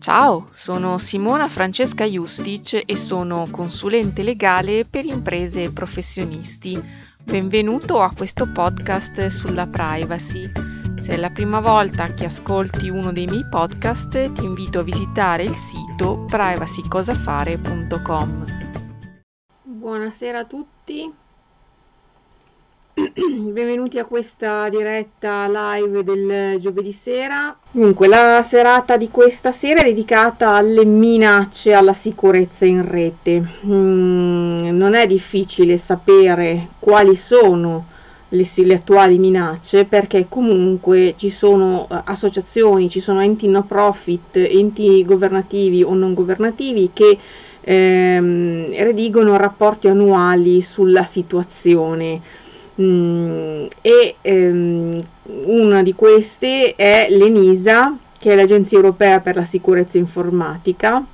Ciao, 0.00 0.46
sono 0.52 0.98
Simona 0.98 1.48
Francesca 1.48 2.04
Justic 2.04 2.84
e 2.86 2.96
sono 2.96 3.48
consulente 3.50 4.22
legale 4.22 4.84
per 4.84 5.04
imprese 5.04 5.64
e 5.64 5.72
professionisti. 5.72 6.80
Benvenuto 7.20 8.00
a 8.00 8.12
questo 8.14 8.46
podcast 8.46 9.26
sulla 9.26 9.66
privacy. 9.66 10.48
Se 10.96 11.14
è 11.14 11.16
la 11.16 11.30
prima 11.30 11.58
volta 11.58 12.14
che 12.14 12.26
ascolti 12.26 12.88
uno 12.88 13.10
dei 13.12 13.26
miei 13.26 13.44
podcast, 13.50 14.30
ti 14.32 14.44
invito 14.44 14.78
a 14.78 14.84
visitare 14.84 15.42
il 15.42 15.56
sito 15.56 16.24
privacycosafare.com. 16.28 18.44
Buonasera 19.64 20.38
a 20.38 20.44
tutti. 20.44 21.12
Benvenuti 23.52 24.00
a 24.00 24.04
questa 24.04 24.68
diretta 24.68 25.46
live 25.46 26.02
del 26.02 26.58
giovedì 26.58 26.90
sera. 26.90 27.56
Dunque, 27.70 28.08
la 28.08 28.44
serata 28.46 28.96
di 28.96 29.08
questa 29.08 29.52
sera 29.52 29.82
è 29.82 29.84
dedicata 29.84 30.54
alle 30.54 30.84
minacce 30.84 31.74
alla 31.74 31.94
sicurezza 31.94 32.64
in 32.64 32.88
rete. 32.90 33.40
Mm, 33.66 34.76
non 34.76 34.94
è 34.94 35.06
difficile 35.06 35.78
sapere 35.78 36.70
quali 36.80 37.14
sono 37.14 37.86
le, 38.30 38.44
le, 38.52 38.74
attuali 38.74 39.18
minacce 39.18 39.84
perché 39.84 40.26
comunque 40.28 41.14
ci 41.16 41.30
sono 41.30 41.86
uh, 41.88 42.00
associazioni, 42.04 42.90
ci 42.90 42.98
sono 42.98 43.20
enti 43.20 43.46
no 43.46 43.62
profit, 43.62 44.36
enti 44.36 45.04
governativi 45.04 45.84
o 45.84 45.94
non 45.94 46.14
governativi 46.14 46.90
che 46.92 47.16
ehm, 47.60 48.70
redigono 48.82 49.36
rapporti 49.36 49.86
annuali 49.86 50.62
sulla 50.62 51.04
situazione 51.04 52.20
Mm, 52.80 53.66
e 53.80 54.14
ehm, 54.20 55.02
una 55.46 55.82
di 55.82 55.94
queste 55.94 56.76
è 56.76 57.08
l'ENISA, 57.10 57.96
che 58.16 58.32
è 58.32 58.36
l'Agenzia 58.36 58.76
Europea 58.76 59.18
per 59.18 59.34
la 59.34 59.44
Sicurezza 59.44 59.98
Informatica 59.98 61.04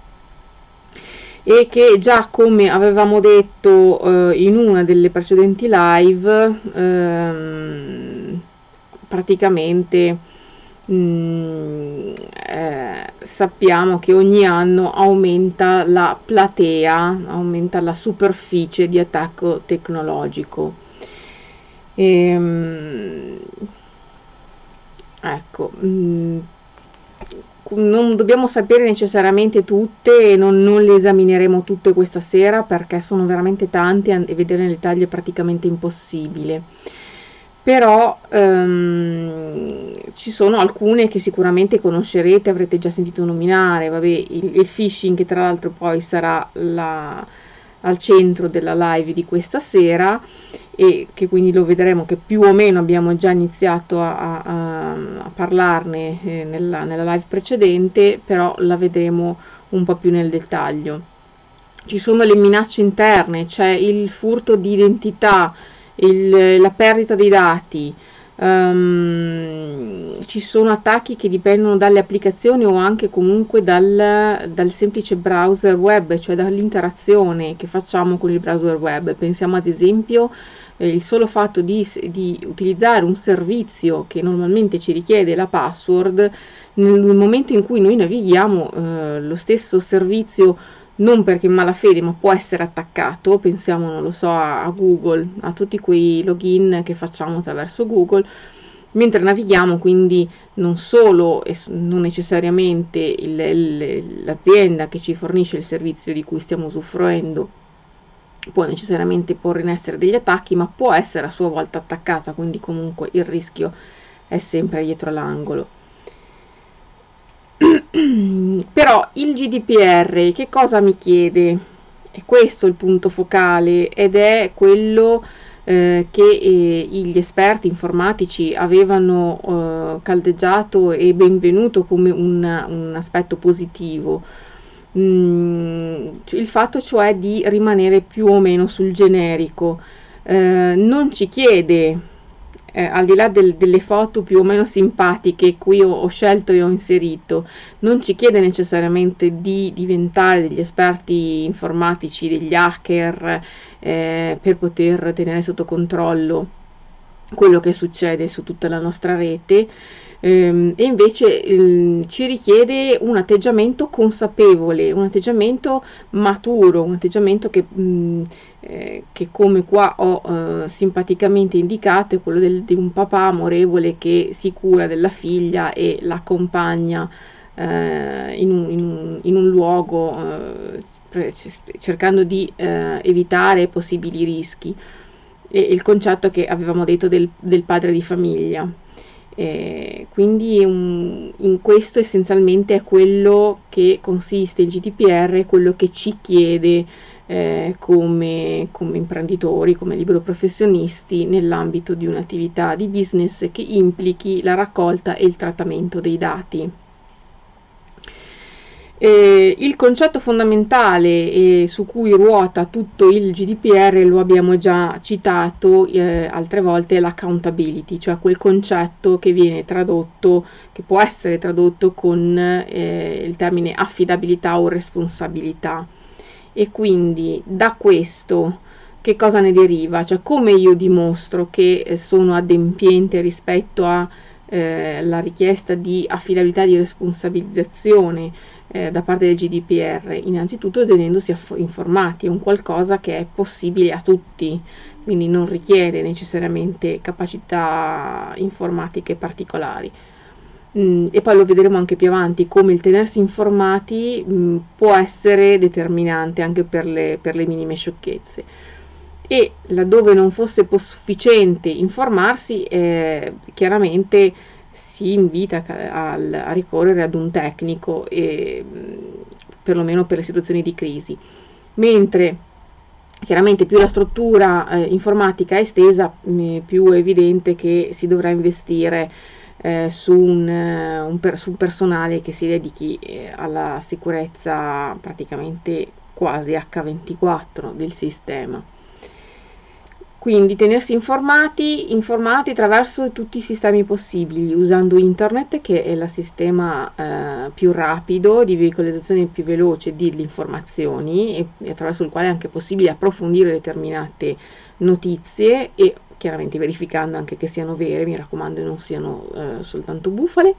e 1.42 1.66
che 1.70 1.96
già 1.98 2.28
come 2.30 2.70
avevamo 2.70 3.20
detto 3.20 4.30
eh, 4.30 4.42
in 4.42 4.56
una 4.56 4.82
delle 4.84 5.10
precedenti 5.10 5.66
live 5.68 6.60
ehm, 6.74 8.40
praticamente 9.08 10.16
mh, 10.86 10.94
mm, 10.94 12.14
eh, 12.46 13.12
sappiamo 13.22 13.98
che 13.98 14.12
ogni 14.12 14.44
anno 14.46 14.92
aumenta 14.92 15.84
la 15.86 16.18
platea, 16.22 17.20
aumenta 17.26 17.80
la 17.80 17.94
superficie 17.94 18.88
di 18.88 18.98
attacco 18.98 19.62
tecnologico 19.66 20.83
e, 21.94 22.04
ehm, 22.04 23.38
ecco, 25.20 25.70
mm, 25.84 26.38
non 27.76 28.14
dobbiamo 28.16 28.46
sapere 28.46 28.84
necessariamente 28.84 29.64
tutte 29.64 30.32
e 30.32 30.36
non, 30.36 30.62
non, 30.62 30.82
le 30.82 30.94
esamineremo 30.96 31.62
tutte 31.64 31.92
questa 31.92 32.20
sera 32.20 32.62
perché 32.62 33.00
sono 33.00 33.24
veramente 33.26 33.70
tante 33.70 34.24
e 34.26 34.34
vedere 34.34 34.62
nel 34.62 34.72
dettaglio 34.72 35.04
è 35.04 35.08
praticamente 35.08 35.66
impossibile. 35.66 36.62
Però 37.62 38.18
um, 38.28 39.90
ci 40.12 40.30
sono 40.30 40.58
alcune 40.58 41.08
che 41.08 41.18
sicuramente 41.18 41.80
conoscerete, 41.80 42.50
avrete 42.50 42.78
già 42.78 42.90
sentito 42.90 43.24
nominare, 43.24 43.88
vabbè, 43.88 44.06
il, 44.06 44.56
il 44.56 44.66
phishing 44.66 45.16
che 45.16 45.24
tra 45.24 45.40
l'altro 45.40 45.70
poi 45.70 46.02
sarà 46.02 46.46
la, 46.52 47.26
al 47.84 47.98
centro 47.98 48.48
della 48.48 48.74
live 48.74 49.12
di 49.12 49.24
questa 49.24 49.60
sera 49.60 50.20
e 50.76 51.08
che 51.14 51.28
quindi 51.28 51.52
lo 51.52 51.64
vedremo 51.64 52.04
che 52.04 52.16
più 52.16 52.40
o 52.40 52.52
meno 52.52 52.80
abbiamo 52.80 53.16
già 53.16 53.30
iniziato 53.30 54.00
a, 54.00 54.40
a, 54.42 54.92
a 54.92 55.30
parlarne 55.32 56.18
eh, 56.24 56.44
nella, 56.44 56.84
nella 56.84 57.04
live 57.12 57.24
precedente, 57.28 58.20
però 58.24 58.54
la 58.58 58.76
vedremo 58.76 59.38
un 59.70 59.84
po' 59.84 59.94
più 59.96 60.10
nel 60.10 60.30
dettaglio. 60.30 61.12
Ci 61.86 61.98
sono 61.98 62.24
le 62.24 62.34
minacce 62.34 62.80
interne, 62.80 63.46
c'è 63.46 63.68
il 63.68 64.08
furto 64.08 64.56
di 64.56 64.72
identità, 64.72 65.54
il, 65.96 66.60
la 66.60 66.70
perdita 66.70 67.14
dei 67.14 67.28
dati, 67.28 67.94
Um, 68.36 70.24
ci 70.26 70.40
sono 70.40 70.70
attacchi 70.72 71.14
che 71.14 71.28
dipendono 71.28 71.76
dalle 71.76 72.00
applicazioni 72.00 72.64
o 72.64 72.74
anche 72.74 73.08
comunque 73.08 73.62
dal, 73.62 74.50
dal, 74.52 74.70
semplice 74.72 75.14
browser 75.14 75.76
web, 75.76 76.18
cioè 76.18 76.34
dall'interazione 76.34 77.54
che 77.56 77.68
facciamo 77.68 78.18
con 78.18 78.30
il 78.30 78.40
browser 78.40 78.76
web. 78.76 79.14
Pensiamo 79.14 79.54
ad 79.54 79.66
esempio 79.66 80.30
eh, 80.78 80.88
il 80.88 81.02
solo 81.02 81.28
fatto 81.28 81.60
di, 81.60 81.86
di, 82.08 82.40
utilizzare 82.44 83.04
un 83.04 83.14
servizio 83.14 84.06
che 84.08 84.20
normalmente 84.20 84.80
ci 84.80 84.90
richiede 84.90 85.36
la 85.36 85.46
password, 85.46 86.30
nel 86.74 87.14
momento 87.14 87.52
in 87.52 87.62
cui 87.62 87.80
noi 87.80 87.94
navighiamo 87.94 88.70
eh, 88.72 89.20
lo 89.20 89.36
stesso 89.36 89.78
servizio 89.78 90.56
non 90.96 91.24
perché 91.24 91.46
in 91.46 91.52
malafede, 91.52 92.00
ma 92.00 92.14
può 92.18 92.32
essere 92.32 92.62
attaccato, 92.62 93.38
pensiamo, 93.38 93.90
non 93.90 94.02
lo 94.02 94.10
so, 94.10 94.30
a, 94.30 94.72
Google, 94.74 95.26
a 95.40 95.52
tutti 95.52 95.78
quei 95.78 96.22
login 96.22 96.82
che 96.84 96.94
facciamo 96.94 97.38
attraverso 97.38 97.86
Google, 97.86 98.24
mentre 98.92 99.20
navighiamo 99.20 99.78
quindi 99.78 100.28
non 100.54 100.76
solo 100.76 101.44
e 101.44 101.56
non 101.68 102.00
necessariamente 102.00 102.98
il, 103.00 103.40
il, 103.40 104.24
l'azienda 104.24 104.88
che 104.88 105.00
ci 105.00 105.14
fornisce 105.14 105.56
il 105.56 105.64
servizio 105.64 106.12
di 106.12 106.22
cui 106.22 106.38
stiamo 106.38 106.66
usufruendo 106.66 107.48
può 108.52 108.64
necessariamente 108.64 109.34
porre 109.34 109.62
in 109.62 109.68
essere 109.68 109.98
degli 109.98 110.14
attacchi, 110.14 110.54
ma 110.54 110.66
può 110.66 110.92
essere 110.92 111.26
a 111.26 111.30
sua 111.30 111.48
volta 111.48 111.78
attaccata, 111.78 112.32
quindi 112.32 112.60
comunque 112.60 113.08
il 113.12 113.24
rischio 113.24 113.72
è 114.28 114.38
sempre 114.38 114.84
dietro 114.84 115.10
l'angolo. 115.10 115.66
Però 118.72 119.08
il 119.12 119.34
GDPR 119.34 120.32
che 120.32 120.48
cosa 120.50 120.80
mi 120.80 120.98
chiede? 120.98 121.56
È 122.10 122.22
questo 122.24 122.66
il 122.66 122.74
punto 122.74 123.08
focale 123.08 123.88
ed 123.88 124.16
è 124.16 124.50
quello 124.52 125.22
eh, 125.62 126.08
che 126.10 126.22
eh, 126.22 126.88
gli 126.90 127.16
esperti 127.16 127.68
informatici 127.68 128.52
avevano 128.54 129.40
eh, 129.46 130.02
caldeggiato 130.02 130.90
e 130.90 131.14
benvenuto 131.14 131.84
come 131.84 132.10
un, 132.10 132.64
un 132.68 132.94
aspetto 132.96 133.36
positivo. 133.36 134.22
Mm, 134.98 136.08
il 136.30 136.46
fatto 136.48 136.80
cioè 136.80 137.14
di 137.14 137.42
rimanere 137.46 138.00
più 138.00 138.26
o 138.26 138.40
meno 138.40 138.66
sul 138.66 138.92
generico. 138.92 139.80
Eh, 140.24 140.74
non 140.76 141.12
ci 141.12 141.28
chiede 141.28 141.98
eh, 142.76 142.86
al 142.86 143.04
di 143.04 143.14
là 143.14 143.28
del, 143.28 143.54
delle 143.54 143.78
foto 143.78 144.22
più 144.22 144.40
o 144.40 144.42
meno 144.42 144.64
simpatiche 144.64 145.54
qui 145.56 145.80
ho, 145.80 145.92
ho, 145.92 146.08
scelto 146.08 146.50
e 146.50 146.60
ho 146.60 146.68
inserito, 146.68 147.46
non 147.80 148.02
ci 148.02 148.16
chiede 148.16 148.40
necessariamente 148.40 149.40
di 149.40 149.70
diventare 149.72 150.48
degli 150.48 150.58
esperti 150.58 151.44
informatici, 151.44 152.28
degli 152.28 152.52
hacker 152.52 153.40
eh, 153.78 154.38
per 154.42 154.56
poter 154.56 155.12
tenere 155.14 155.40
sotto 155.42 155.64
controllo 155.64 156.48
quello 157.32 157.60
che 157.60 157.72
succede 157.72 158.26
su 158.26 158.42
tutta 158.42 158.68
la 158.68 158.80
nostra 158.80 159.14
rete. 159.14 159.68
Ehm, 160.20 160.72
e 160.74 160.84
invece 160.84 161.44
ehm, 161.44 162.08
ci 162.08 162.26
richiede 162.26 162.96
un 163.00 163.16
atteggiamento 163.16 163.88
consapevole, 163.88 164.90
un 164.90 165.04
atteggiamento 165.04 165.84
maturo, 166.10 166.82
un 166.82 166.94
atteggiamento 166.94 167.50
che, 167.50 167.62
mh, 167.62 168.22
eh, 168.66 169.04
che 169.12 169.28
come 169.30 169.64
qua 169.64 169.94
ho 169.98 170.22
eh, 170.24 170.68
simpaticamente 170.70 171.58
indicato 171.58 172.14
è 172.14 172.22
quello 172.22 172.40
del, 172.40 172.62
di 172.62 172.74
un 172.74 172.92
papà 172.92 173.26
amorevole 173.26 173.96
che 173.98 174.30
si 174.32 174.52
cura 174.52 174.86
della 174.86 175.10
figlia 175.10 175.72
e 175.74 175.98
l'accompagna 176.00 177.08
eh, 177.54 178.34
in, 178.36 178.50
un, 178.50 178.70
in, 178.70 178.80
un, 178.80 179.18
in, 179.22 179.36
un, 179.36 179.48
luogo 179.48 180.16
eh, 181.12 181.32
cercando 181.78 182.24
di 182.24 182.50
eh, 182.56 183.00
evitare 183.02 183.68
possibili 183.68 184.24
rischi. 184.24 184.74
E 185.50 185.60
il 185.60 185.82
concetto 185.82 186.30
che 186.30 186.46
avevamo 186.46 186.84
detto 186.84 187.06
del, 187.06 187.28
del 187.38 187.62
padre 187.62 187.92
di 187.92 188.02
famiglia. 188.02 188.68
Eh, 189.36 190.06
quindi 190.10 190.64
un, 190.64 191.30
in 191.38 191.60
questo 191.60 191.98
essenzialmente 191.98 192.74
è 192.74 192.82
quello 192.82 193.60
che 193.68 193.98
consiste 194.00 194.62
il 194.62 194.68
GDPR, 194.68 195.44
quello 195.46 195.74
che 195.76 195.90
ci 195.92 196.16
chiede 196.20 196.84
eh, 197.26 197.76
come, 197.78 198.68
come 198.70 198.96
imprenditori, 198.98 199.74
come 199.74 199.96
libero 199.96 200.20
professionisti 200.20 201.24
nell'ambito 201.24 201.94
di 201.94 202.06
un'attività 202.06 202.74
di 202.74 202.86
business 202.86 203.48
che 203.50 203.62
implichi 203.62 204.42
la 204.42 204.54
raccolta 204.54 205.16
e 205.16 205.24
il 205.24 205.36
trattamento 205.36 206.00
dei 206.00 206.18
dati. 206.18 206.70
Eh, 208.96 209.56
il 209.58 209.74
concetto 209.74 210.20
fondamentale 210.20 211.08
eh, 211.08 211.66
su 211.68 211.84
cui 211.84 212.12
ruota 212.12 212.64
tutto 212.64 213.10
il 213.10 213.32
GDPR 213.32 214.02
lo 214.06 214.20
abbiamo 214.20 214.56
già 214.56 214.98
citato 215.02 215.86
eh, 215.86 216.26
altre 216.26 216.60
volte, 216.60 216.96
è 216.96 217.00
l'accountability, 217.00 217.98
cioè 217.98 218.18
quel 218.18 218.38
concetto 218.38 219.18
che 219.18 219.32
viene 219.32 219.64
tradotto, 219.64 220.46
che 220.72 220.82
può 220.82 221.00
essere 221.00 221.38
tradotto 221.38 221.90
con 221.92 222.38
eh, 222.38 223.24
il 223.26 223.34
termine 223.36 223.74
affidabilità 223.74 224.58
o 224.60 224.68
responsabilità. 224.68 225.86
E 226.54 226.70
quindi 226.70 227.42
da 227.44 227.74
questo 227.76 228.60
che 229.00 229.16
cosa 229.16 229.40
ne 229.40 229.52
deriva? 229.52 230.04
Cioè 230.04 230.20
come 230.22 230.52
io 230.52 230.74
dimostro 230.74 231.48
che 231.50 231.82
eh, 231.84 231.96
sono 231.98 232.34
adempiente 232.34 233.20
rispetto 233.20 233.84
a 233.84 234.08
eh, 234.46 235.20
richiesta 235.20 235.74
di 235.74 236.04
affidabilità 236.08 236.64
di 236.64 236.76
responsabilizzazione 236.76 238.32
eh, 238.68 238.90
da 238.90 239.02
parte 239.02 239.26
del 239.26 239.36
GDPR, 239.36 240.12
innanzitutto 240.24 240.86
tenendosi 240.86 241.34
informati, 241.56 242.26
è 242.26 242.28
un 242.28 242.40
qualcosa 242.40 242.98
che 242.98 243.18
è 243.18 243.26
possibile 243.32 243.92
a 243.92 244.00
tutti, 244.00 244.58
quindi 245.02 245.28
non 245.28 245.46
richiede 245.46 246.02
necessariamente 246.02 247.00
capacità 247.02 248.32
informatiche 248.36 249.16
particolari. 249.16 249.90
Mm, 250.76 251.06
e 251.12 251.20
poi 251.20 251.36
lo 251.36 251.44
vedremo 251.44 251.76
anche 251.76 251.94
più 251.94 252.08
avanti, 252.08 252.48
come 252.48 252.72
il 252.72 252.80
tenersi 252.80 253.20
informati 253.20 254.24
mm, 254.28 254.56
può 254.76 254.92
essere 254.94 255.56
determinante 255.58 256.42
anche 256.42 256.64
per 256.64 256.84
le, 256.84 257.16
per 257.20 257.36
le 257.36 257.46
minime 257.46 257.76
sciocchezze. 257.76 258.44
E 259.26 259.52
laddove 259.68 260.14
non 260.14 260.30
fosse 260.32 260.66
sufficiente 260.76 261.68
informarsi, 261.68 262.64
eh, 262.64 263.34
chiaramente 263.54 264.32
si 264.72 265.12
invita 265.12 265.64
a, 265.66 266.12
a, 266.12 266.52
ricorrere 266.52 267.02
ad 267.02 267.14
un 267.14 267.30
tecnico, 267.30 268.06
e, 268.08 268.64
mm, 268.66 268.96
perlomeno 269.62 270.04
per 270.06 270.18
le 270.18 270.24
situazioni 270.24 270.62
di 270.62 270.74
crisi. 270.74 271.16
Mentre 271.74 272.36
chiaramente 273.24 273.64
più 273.64 273.78
la 273.78 273.86
struttura 273.88 274.68
eh, 274.70 274.82
informatica 274.82 275.56
è 275.56 275.60
estesa, 275.60 276.12
più 276.66 276.90
è 276.90 276.96
evidente 276.96 277.54
che 277.54 277.90
si 277.92 278.06
dovrà 278.08 278.30
investire 278.30 279.10
eh, 279.58 279.88
su, 279.90 280.12
un, 280.12 280.48
eh, 280.48 281.00
un, 281.00 281.20
per, 281.20 281.38
su, 281.38 281.50
un, 281.50 281.56
personale 281.56 282.22
che 282.22 282.32
si 282.32 282.46
dedichi 282.46 282.98
eh, 283.00 283.32
alla 283.34 283.80
sicurezza 283.84 284.96
praticamente 285.00 285.86
quasi 286.12 286.52
H24 286.52 287.72
del 287.72 287.92
sistema. 287.92 288.62
Quindi 290.24 290.56
tenersi 290.56 290.94
informati, 290.94 291.92
informati 291.92 292.48
attraverso 292.48 293.10
tutti 293.10 293.36
i 293.36 293.42
sistemi 293.42 293.84
possibili, 293.84 294.54
usando 294.54 294.96
internet 294.96 295.60
che 295.60 295.84
è 295.84 295.90
il 295.90 296.08
sistema 296.08 296.90
eh, 296.96 297.50
più 297.52 297.72
rapido 297.72 298.42
di 298.42 298.56
veicolizzazione 298.56 299.26
più 299.26 299.44
veloce 299.44 299.94
delle 299.94 300.22
informazioni 300.22 301.36
e, 301.36 301.46
e 301.58 301.70
attraverso 301.72 302.04
il 302.04 302.08
quale 302.08 302.28
è 302.28 302.30
anche 302.30 302.48
possibile 302.48 302.88
approfondire 302.88 303.50
determinate 303.50 304.34
notizie 304.78 305.72
e 305.74 305.94
chiaramente 306.24 306.56
verificando 306.56 307.18
anche 307.18 307.36
che 307.36 307.46
siano 307.46 307.76
vere, 307.76 308.06
mi 308.06 308.16
raccomando 308.16 308.62
non 308.62 308.78
siano 308.78 309.28
eh, 309.34 309.62
soltanto 309.62 310.08
bufale, 310.08 310.54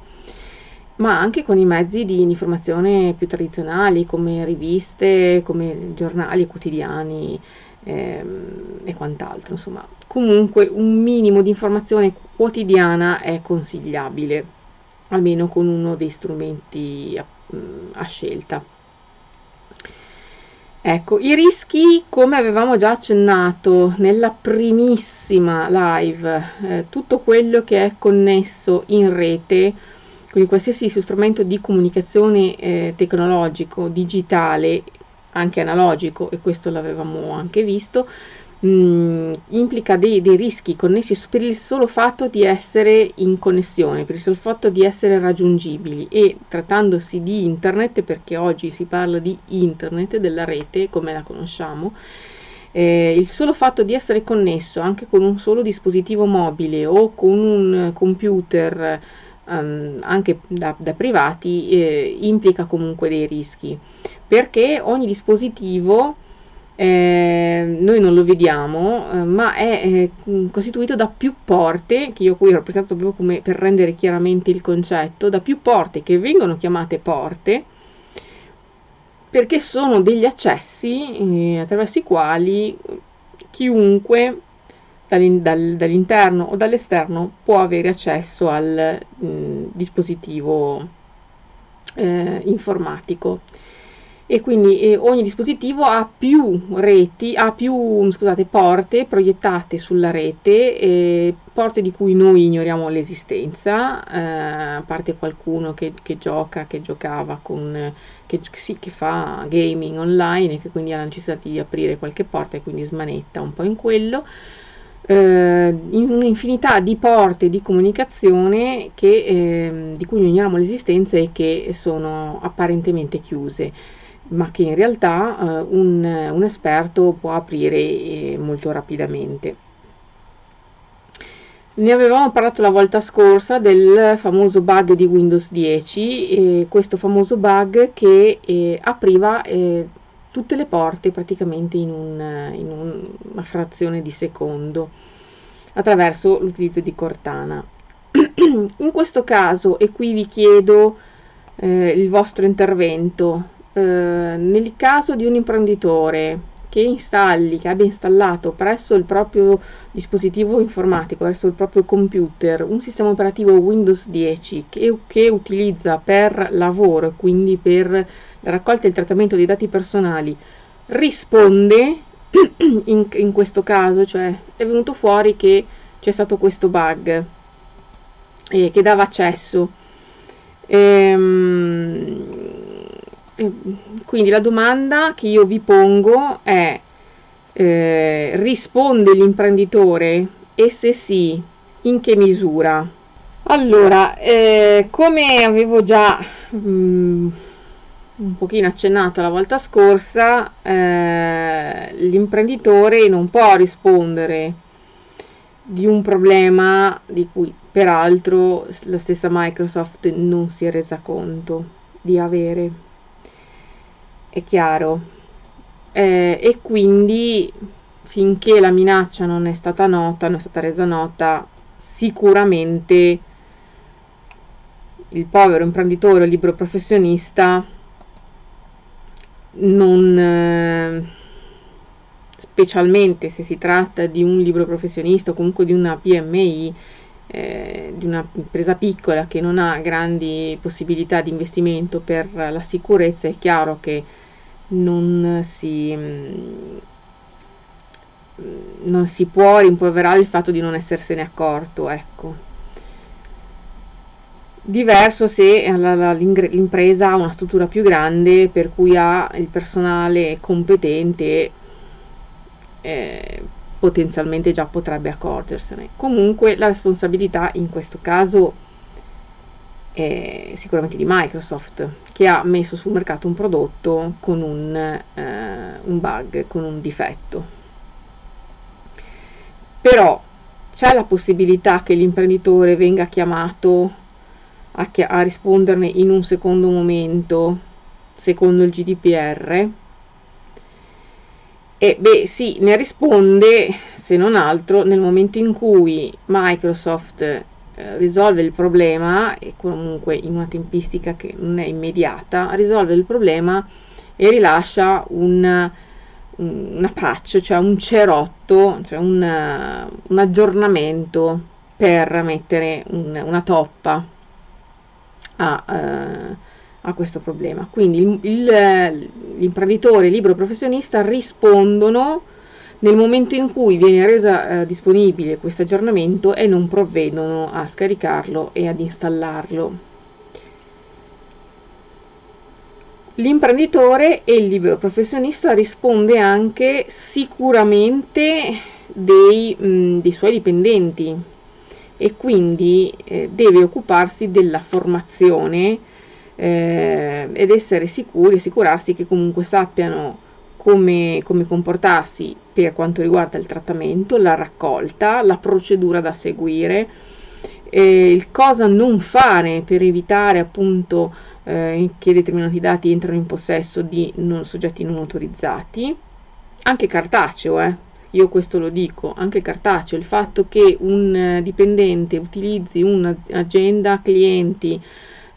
ma 0.98 1.20
anche 1.20 1.42
con 1.42 1.58
i 1.58 1.66
mezzi 1.66 2.06
di 2.06 2.22
informazione 2.22 3.16
più 3.18 3.26
tradizionali 3.26 4.06
come 4.06 4.46
riviste, 4.46 5.42
come 5.44 5.96
giornali 5.96 6.46
quotidiani 6.46 7.42
ehm, 7.84 8.78
e 8.86 8.94
quant'altro. 8.94 9.54
Insomma, 9.54 9.84
comunque 10.06 10.68
un 10.72 11.02
minimo 11.02 11.42
di 11.42 11.50
informazione 11.50 12.14
quotidiana 12.36 13.20
è 13.20 13.42
consigliabile, 13.42 14.46
almeno 15.08 15.48
con 15.48 15.68
uno 15.68 15.96
dei 15.96 16.12
strumenti 16.12 17.18
a, 17.18 17.26
a 17.94 18.04
scelta. 18.06 18.64
Ecco, 20.88 21.18
i 21.18 21.34
rischi, 21.34 22.04
come 22.10 22.38
avevamo 22.38 22.78
già 22.78 22.92
accennato 22.92 23.96
nella 23.98 24.30
primissima 24.30 25.68
live, 25.68 26.44
eh, 26.62 26.86
tutto 26.90 27.18
quello 27.18 27.64
che 27.64 27.84
è 27.84 27.94
connesso 27.98 28.84
in 28.90 29.12
rete, 29.12 29.74
quindi 30.30 30.48
qualsiasi 30.48 30.88
strumento 30.90 31.42
di 31.42 31.60
comunicazione 31.60 32.56
eh, 32.58 32.94
tecnologico, 32.96 33.88
digitale, 33.88 34.84
anche 35.32 35.60
analogico, 35.60 36.30
e 36.30 36.38
questo 36.40 36.70
l'avevamo 36.70 37.32
anche 37.32 37.64
visto, 37.64 38.08
mh, 38.60 38.68
mm, 38.68 39.34
implica 39.50 39.98
dei, 39.98 40.22
dei, 40.22 40.36
rischi 40.36 40.76
connessi 40.76 41.18
per 41.30 41.42
il 41.42 41.56
solo 41.56 41.88
fatto 41.88 42.28
di 42.28 42.44
essere 42.44 43.12
in 43.16 43.40
connessione, 43.40 44.06
per 44.06 44.16
il 44.16 44.22
solo 44.22 44.36
fatto 44.36 44.70
di 44.70 44.84
essere 44.84 45.20
raggiungibili. 45.20 46.08
E 46.10 46.38
trattandosi 46.48 47.22
di 47.22 47.44
internet, 47.44 48.02
perché 48.02 48.38
oggi 48.38 48.72
si 48.72 48.86
parla 48.86 49.20
di 49.20 49.38
internet, 49.48 50.18
della 50.18 50.46
rete 50.46 50.90
come 50.90 51.14
la 51.14 51.24
conosciamo, 51.24 51.94
eh, 52.72 53.16
il 53.18 53.30
solo 53.30 53.54
fatto 53.54 53.84
di 53.84 53.94
essere 53.94 54.24
connesso 54.24 54.82
anche 54.82 55.08
con 55.10 55.24
un 55.24 55.40
solo 55.40 55.62
dispositivo 55.62 56.26
mobile 56.26 56.86
o 56.86 57.14
con 57.14 57.38
un 57.38 57.92
computer 57.94 59.00
um, 59.46 60.00
anche 60.02 60.40
da, 60.48 60.76
da 60.78 60.94
privati 60.94 61.70
eh, 61.70 62.18
implica 62.20 62.66
comunque 62.66 63.10
dei 63.10 63.28
rischi. 63.28 63.78
Perché 64.28 64.82
ogni 64.82 65.06
dispositivo 65.06 66.16
eh, 66.76 67.78
noi 67.80 68.00
non 68.00 68.14
lo 68.14 68.24
vediamo, 68.24 69.10
eh, 69.12 69.24
ma 69.24 69.56
è 69.56 69.82
eh, 69.84 70.10
costituito 70.52 70.96
da 70.96 71.08
più 71.08 71.34
porte, 71.44 72.12
che 72.14 72.24
io 72.24 72.36
qui 72.36 72.50
ho 72.50 72.54
rappresentato 72.54 72.96
proprio 72.96 73.16
come 73.16 73.42
per 73.42 73.56
rendere 73.56 73.96
chiaramente 73.96 74.52
il 74.52 74.62
concetto, 74.62 75.30
da 75.30 75.40
più 75.40 75.62
porte 75.62 76.04
che 76.04 76.18
vengono 76.20 76.58
chiamate 76.58 77.00
porte, 77.00 77.64
perché 79.30 79.60
sono 79.60 80.02
degli 80.02 80.26
accessi 80.26 81.54
eh, 81.56 81.60
attraverso 81.60 82.00
i 82.00 82.04
quali 82.04 82.78
chiunque 83.52 84.40
dall'in- 85.08 85.42
dal- 85.42 85.76
dall'interno 85.78 86.44
o 86.44 86.56
dall'esterno 86.56 87.32
può 87.44 87.60
avere 87.60 87.90
accesso 87.90 88.50
al 88.50 89.00
mh, 89.18 89.28
mm, 89.28 89.64
dispositivo 89.74 90.88
eh, 91.96 92.42
informatico 92.46 93.40
e 94.28 94.42
quindi 94.42 94.80
eh, 94.80 94.98
ogni 94.98 95.22
dispositivo 95.22 95.84
ha 95.84 96.10
più 96.18 96.60
reti, 96.74 97.36
ha 97.36 97.52
più 97.52 98.12
scusate, 98.12 98.46
porte 98.46 99.06
proiettate 99.08 99.78
sulla 99.78 100.10
rete, 100.10 100.80
eh, 100.80 101.36
porte 101.54 101.82
di 101.84 101.92
cui 101.92 102.16
noi 102.16 102.46
ignoriamo 102.46 102.90
l'esistenza, 102.90 104.04
eh, 104.04 104.78
a 104.78 104.84
parte 104.84 105.14
qualcuno 105.14 105.76
che, 105.76 105.94
che, 106.02 106.18
gioca, 106.18 106.66
che 106.68 106.82
giocava 106.82 107.38
con, 107.40 107.94
che, 108.26 108.40
sì, 108.54 108.78
che 108.80 108.90
fa 108.90 109.46
gaming 109.48 110.00
online 110.00 110.54
e 110.54 110.62
che 110.62 110.70
quindi 110.70 110.92
ha 110.92 110.98
la 110.98 111.04
necessità 111.04 111.38
di 111.40 111.60
aprire 111.60 111.98
qualche 111.98 112.24
porta 112.24 112.58
e 112.58 112.64
quindi 112.64 112.84
smanetta 112.84 113.42
un 113.42 113.54
po' 113.54 113.64
in 113.64 113.76
quello. 113.76 114.24
Eh, 115.08 115.78
in 115.92 116.10
un'infinità 116.10 116.80
di 116.80 116.96
porte 116.96 117.48
di 117.48 117.62
comunicazione 117.62 118.90
che, 118.96 119.24
eh, 119.24 119.94
di 119.96 120.06
cui 120.06 120.18
ignoriamo 120.18 120.58
l'esistenza 120.58 121.16
e 121.16 121.30
che 121.32 121.70
sono 121.74 122.40
apparentemente 122.42 123.20
chiuse 123.20 123.72
ma 124.30 124.50
che 124.52 124.64
in 124.64 124.76
realtà 124.76 125.38
eh, 125.38 125.66
un, 125.70 126.04
un, 126.04 126.44
esperto 126.44 127.16
può 127.20 127.34
aprire 127.34 127.78
eh, 127.78 128.38
molto 128.40 128.72
rapidamente. 128.72 129.56
Ne 131.78 131.92
avevamo 131.92 132.32
parlato 132.32 132.62
la 132.62 132.70
volta 132.70 133.02
scorsa 133.02 133.60
del 133.60 134.18
famoso 134.18 134.62
bug 134.62 134.94
di 134.94 135.04
Windows 135.04 135.52
10, 135.52 136.30
eh, 136.62 136.66
questo 136.70 136.96
famoso 136.96 137.36
bug 137.36 137.92
che 137.94 138.40
eh, 138.46 138.80
apriva 138.82 139.42
eh, 139.42 139.86
tutte 140.32 140.56
le 140.56 140.66
porte 140.66 141.12
praticamente 141.12 141.76
in, 141.76 141.90
un, 141.90 142.52
in 142.54 142.70
un, 142.70 143.04
una 143.34 143.44
frazione 143.44 144.02
di 144.02 144.12
secondo 144.12 144.90
attraverso 145.74 146.40
l'utilizzo 146.40 146.80
di 146.80 146.96
Cortana. 146.96 147.64
in 148.36 148.92
questo 148.92 149.24
caso, 149.26 149.78
e 149.78 149.92
qui 149.92 150.14
vi 150.14 150.28
chiedo 150.28 150.98
eh, 151.56 151.90
il 151.90 152.10
vostro 152.10 152.46
intervento, 152.46 153.44
eh, 153.78 153.82
nel 153.82 154.74
caso 154.78 155.16
di 155.16 155.26
un 155.26 155.36
imprenditore 155.36 156.40
che 156.70 156.80
installi, 156.80 157.60
che 157.60 157.68
abbia 157.68 157.86
installato 157.86 158.52
presso 158.52 158.96
il 158.96 159.04
proprio 159.04 159.60
dispositivo 159.92 160.62
informatico, 160.62 161.26
presso 161.26 161.48
il 161.48 161.54
proprio 161.54 161.84
computer, 161.84 162.64
un 162.64 162.80
sistema 162.82 163.10
operativo 163.10 163.52
Windows 163.52 164.08
10 164.08 164.66
che, 164.70 164.98
che 165.08 165.30
utilizza 165.30 166.00
per 166.04 166.50
lavoro, 166.52 167.14
quindi 167.16 167.58
per 167.58 167.90
la 168.40 168.52
raccolta 168.52 168.86
e 168.86 168.88
il 168.88 168.94
trattamento 168.94 169.36
dei 169.36 169.46
dati 169.46 169.68
personali, 169.68 170.36
risponde 170.88 171.98
in, 172.86 173.08
in 173.12 173.32
questo 173.34 173.62
caso, 173.62 174.06
cioè 174.06 174.34
è 174.56 174.66
venuto 174.66 174.94
fuori 174.94 175.36
che 175.36 175.66
c'è 176.00 176.12
stato 176.12 176.38
questo 176.38 176.70
bug 176.70 177.24
eh, 178.50 178.72
che 178.72 178.82
dava 178.82 179.04
accesso. 179.04 179.70
Ehm, 180.68 182.55
quindi 184.06 184.30
la 184.30 184.40
domanda 184.40 185.14
che 185.14 185.28
io 185.28 185.44
vi 185.44 185.60
pongo 185.60 186.40
è 186.44 186.80
eh, 187.52 188.32
risponde 188.36 189.14
l'imprenditore 189.14 190.28
e 190.56 190.72
se 190.72 190.94
sì 190.94 191.42
in 191.82 192.00
che 192.00 192.16
misura? 192.16 192.88
Allora 193.44 194.18
eh, 194.18 194.88
come 194.90 195.44
avevo 195.44 195.84
già 195.84 196.24
mh, 196.50 196.58
mm, 196.58 197.28
un 198.18 198.38
pochino 198.38 198.68
accennato 198.68 199.22
la 199.22 199.30
volta 199.30 199.58
scorsa 199.58 200.54
eh, 200.62 201.94
l'imprenditore 201.96 203.08
non 203.10 203.30
può 203.30 203.56
rispondere 203.56 204.54
di 205.62 205.86
un 205.86 206.02
problema 206.02 207.00
di 207.06 207.28
cui 207.32 207.54
peraltro 207.72 208.68
la 208.84 208.98
stessa 208.98 209.28
Microsoft 209.30 210.06
non 210.08 210.48
si 210.48 210.66
è 210.66 210.72
resa 210.72 211.00
conto 211.02 211.66
di 212.02 212.18
avere 212.18 212.84
è 214.36 214.44
chiaro. 214.44 215.00
Eh, 215.94 216.38
e 216.42 216.58
quindi 216.62 217.50
finché 218.04 218.60
la 218.60 218.70
minaccia 218.70 219.26
non 219.26 219.46
è 219.46 219.54
stata 219.54 219.88
nota, 219.88 220.28
non 220.28 220.40
è 220.40 220.42
stata 220.42 220.60
resa 220.60 220.84
nota, 220.84 221.48
sicuramente 221.78 223.20
il 225.08 225.26
povero 225.26 225.64
imprenditore 225.64 226.26
libero 226.26 226.52
professionista 226.52 227.64
non 229.58 230.20
eh, 230.20 231.06
specialmente 232.36 233.30
se 233.30 233.44
si 233.44 233.58
tratta 233.58 234.06
di 234.06 234.22
un 234.22 234.40
libro 234.40 234.66
professionista 234.66 235.32
o 235.32 235.34
comunque 235.34 235.64
di 235.64 235.72
una 235.72 235.96
PMI 235.96 236.76
eh, 237.28 237.94
di 237.96 238.06
una 238.06 238.26
impresa 238.34 238.76
piccola 238.76 239.26
che 239.28 239.42
non 239.42 239.58
ha 239.58 239.80
grandi 239.80 240.58
possibilità 240.62 241.22
di 241.22 241.32
investimento 241.32 242.00
per 242.00 242.28
la 242.34 242.62
sicurezza 242.62 243.28
è 243.28 243.36
chiaro 243.40 243.78
che 243.80 244.04
non 244.68 245.44
si 245.48 245.96
mm, 245.96 246.78
non 248.84 249.08
si 249.08 249.26
può 249.26 249.60
rimproverare 249.60 250.20
il 250.20 250.26
fatto 250.26 250.52
di 250.52 250.60
non 250.60 250.76
essersene 250.76 251.22
accorto 251.22 251.90
ecco. 251.90 252.54
Diverso 254.68 255.28
se 255.28 255.72
l'impresa 255.72 257.12
ha 257.12 257.16
una 257.16 257.32
struttura 257.32 257.68
più 257.68 257.84
grande 257.84 258.50
per 258.50 258.72
cui 258.74 258.98
ha 258.98 259.30
il 259.36 259.46
personale 259.46 260.38
competente 260.42 261.52
eh, 262.82 263.44
potenzialmente 263.80 264.52
già 264.52 264.66
potrebbe 264.66 265.10
accorgersene. 265.10 265.90
Comunque 265.96 266.56
la 266.58 266.68
responsabilità 266.68 267.52
in 267.54 267.70
questo 267.70 268.00
caso 268.02 268.54
è 269.96 270.52
sicuramente 270.56 270.98
di 270.98 271.06
Microsoft 271.08 271.88
che 272.12 272.28
ha 272.28 272.44
messo 272.44 272.76
sul 272.76 272.92
mercato 272.92 273.28
un 273.28 273.34
prodotto 273.34 274.16
con 274.20 274.42
un, 274.42 274.76
eh, 274.76 275.80
un 275.84 276.00
bug 276.02 276.46
con 276.48 276.66
un 276.66 276.82
difetto. 276.82 277.46
Però 279.80 280.22
c'è 280.74 280.94
la 280.94 281.04
possibilità 281.04 281.82
che 281.82 281.94
l'imprenditore 281.94 282.76
venga 282.76 283.06
chiamato 283.06 283.92
a, 284.72 284.90
a 285.08 285.22
risponderne 285.22 285.88
in 285.88 286.10
un 286.10 286.24
secondo 286.26 286.70
momento 286.70 287.58
secondo 288.18 288.64
il 288.64 288.72
GDPR 288.72 289.70
e 291.78 291.98
beh 292.00 292.26
sì, 292.28 292.58
ne 292.60 292.76
risponde 292.76 293.74
se 293.96 294.18
non 294.18 294.36
altro 294.36 294.84
nel 294.84 295.00
momento 295.00 295.38
in 295.38 295.54
cui 295.54 296.12
Microsoft 296.26 297.22
eh, 297.22 297.46
risolve 297.98 298.42
il 298.42 298.52
problema 298.52 299.38
e 299.38 299.54
comunque 299.58 300.16
in 300.16 300.36
una 300.36 300.48
tempistica 300.50 301.16
che 301.16 301.34
non 301.38 301.60
è 301.60 301.66
immediata, 301.66 302.54
risolve 302.54 302.94
il 302.94 303.04
problema 303.04 303.66
e 304.16 304.30
rilascia 304.30 305.04
un, 305.10 305.70
una 306.36 306.92
patch, 306.94 307.42
cioè 307.42 307.58
un 307.58 307.78
cerotto, 307.78 308.80
cioè 308.86 308.98
un, 308.98 309.88
un 310.08 310.18
aggiornamento 310.18 311.40
per 311.76 312.22
mettere 312.24 312.84
un, 312.92 313.22
una 313.24 313.42
toppa 313.42 314.04
a, 315.36 315.64
eh, 315.70 316.36
a 316.82 316.94
questo 316.94 317.20
problema. 317.20 317.68
Quindi 317.70 318.20
l'imprenditore, 318.22 320.08
il 320.08 320.14
libero 320.14 320.36
professionista 320.36 321.02
rispondono 321.02 322.22
nel 322.80 322.96
momento 322.96 323.36
in 323.36 323.52
cui 323.52 323.78
viene 323.78 324.06
resa 324.06 324.62
eh, 324.62 324.66
disponibile 324.66 325.38
questo 325.38 325.62
aggiornamento 325.62 326.36
e 326.36 326.48
non 326.48 326.68
provvedono 326.68 327.52
a 327.52 327.66
scaricarlo 327.66 328.50
e 328.54 328.68
ad 328.68 328.80
installarlo. 328.80 329.78
L'imprenditore 333.16 334.22
e 334.26 334.34
il 334.34 334.48
libero 334.48 334.76
professionista 334.78 335.54
risponde 335.54 336.20
anche 336.20 336.86
sicuramente 336.90 338.58
dei, 338.88 339.56
mh, 339.58 340.00
dei 340.00 340.12
suoi 340.12 340.32
dipendenti, 340.32 341.16
e 341.98 342.14
quindi 342.18 342.94
eh, 343.06 343.30
deve 343.32 343.64
occuparsi 343.64 344.32
della 344.32 344.60
formazione 344.60 345.80
eh, 346.36 347.30
ed 347.32 347.52
essere 347.52 347.88
sicuri, 347.88 348.36
assicurarsi 348.36 348.94
che 348.94 349.08
comunque 349.08 349.46
sappiano 349.46 350.18
come, 350.66 351.22
come 351.24 351.46
comportarsi 351.46 352.36
per 352.52 352.74
quanto 352.74 353.04
riguarda 353.04 353.38
il 353.38 353.46
trattamento, 353.46 354.18
la 354.18 354.34
raccolta, 354.34 355.22
la 355.22 355.38
procedura 355.38 356.02
da 356.02 356.12
seguire, 356.12 356.88
eh, 357.70 358.12
il 358.12 358.32
cosa 358.32 358.66
non 358.66 359.00
fare 359.00 359.62
per 359.64 359.84
evitare 359.84 360.40
appunto 360.40 361.14
eh, 361.44 361.92
che 362.00 362.14
determinati 362.14 362.60
dati 362.60 362.92
entrano 362.92 363.16
in 363.16 363.28
possesso 363.28 363.84
di 363.84 364.12
non, 364.16 364.44
soggetti 364.44 364.84
non 364.84 364.96
autorizzati, 364.96 365.96
anche 366.64 366.88
cartaceo, 366.88 367.62
eh, 367.62 367.76
io 368.10 368.28
questo 368.28 368.58
lo 368.58 368.70
dico, 368.70 369.14
anche 369.16 369.44
cartaceo, 369.44 370.00
il 370.00 370.04
fatto 370.04 370.48
che 370.50 370.78
un 370.80 371.16
eh, 371.16 371.44
dipendente 371.44 372.18
utilizzi 372.18 372.82
un'agenda 372.82 374.02
clienti 374.02 374.82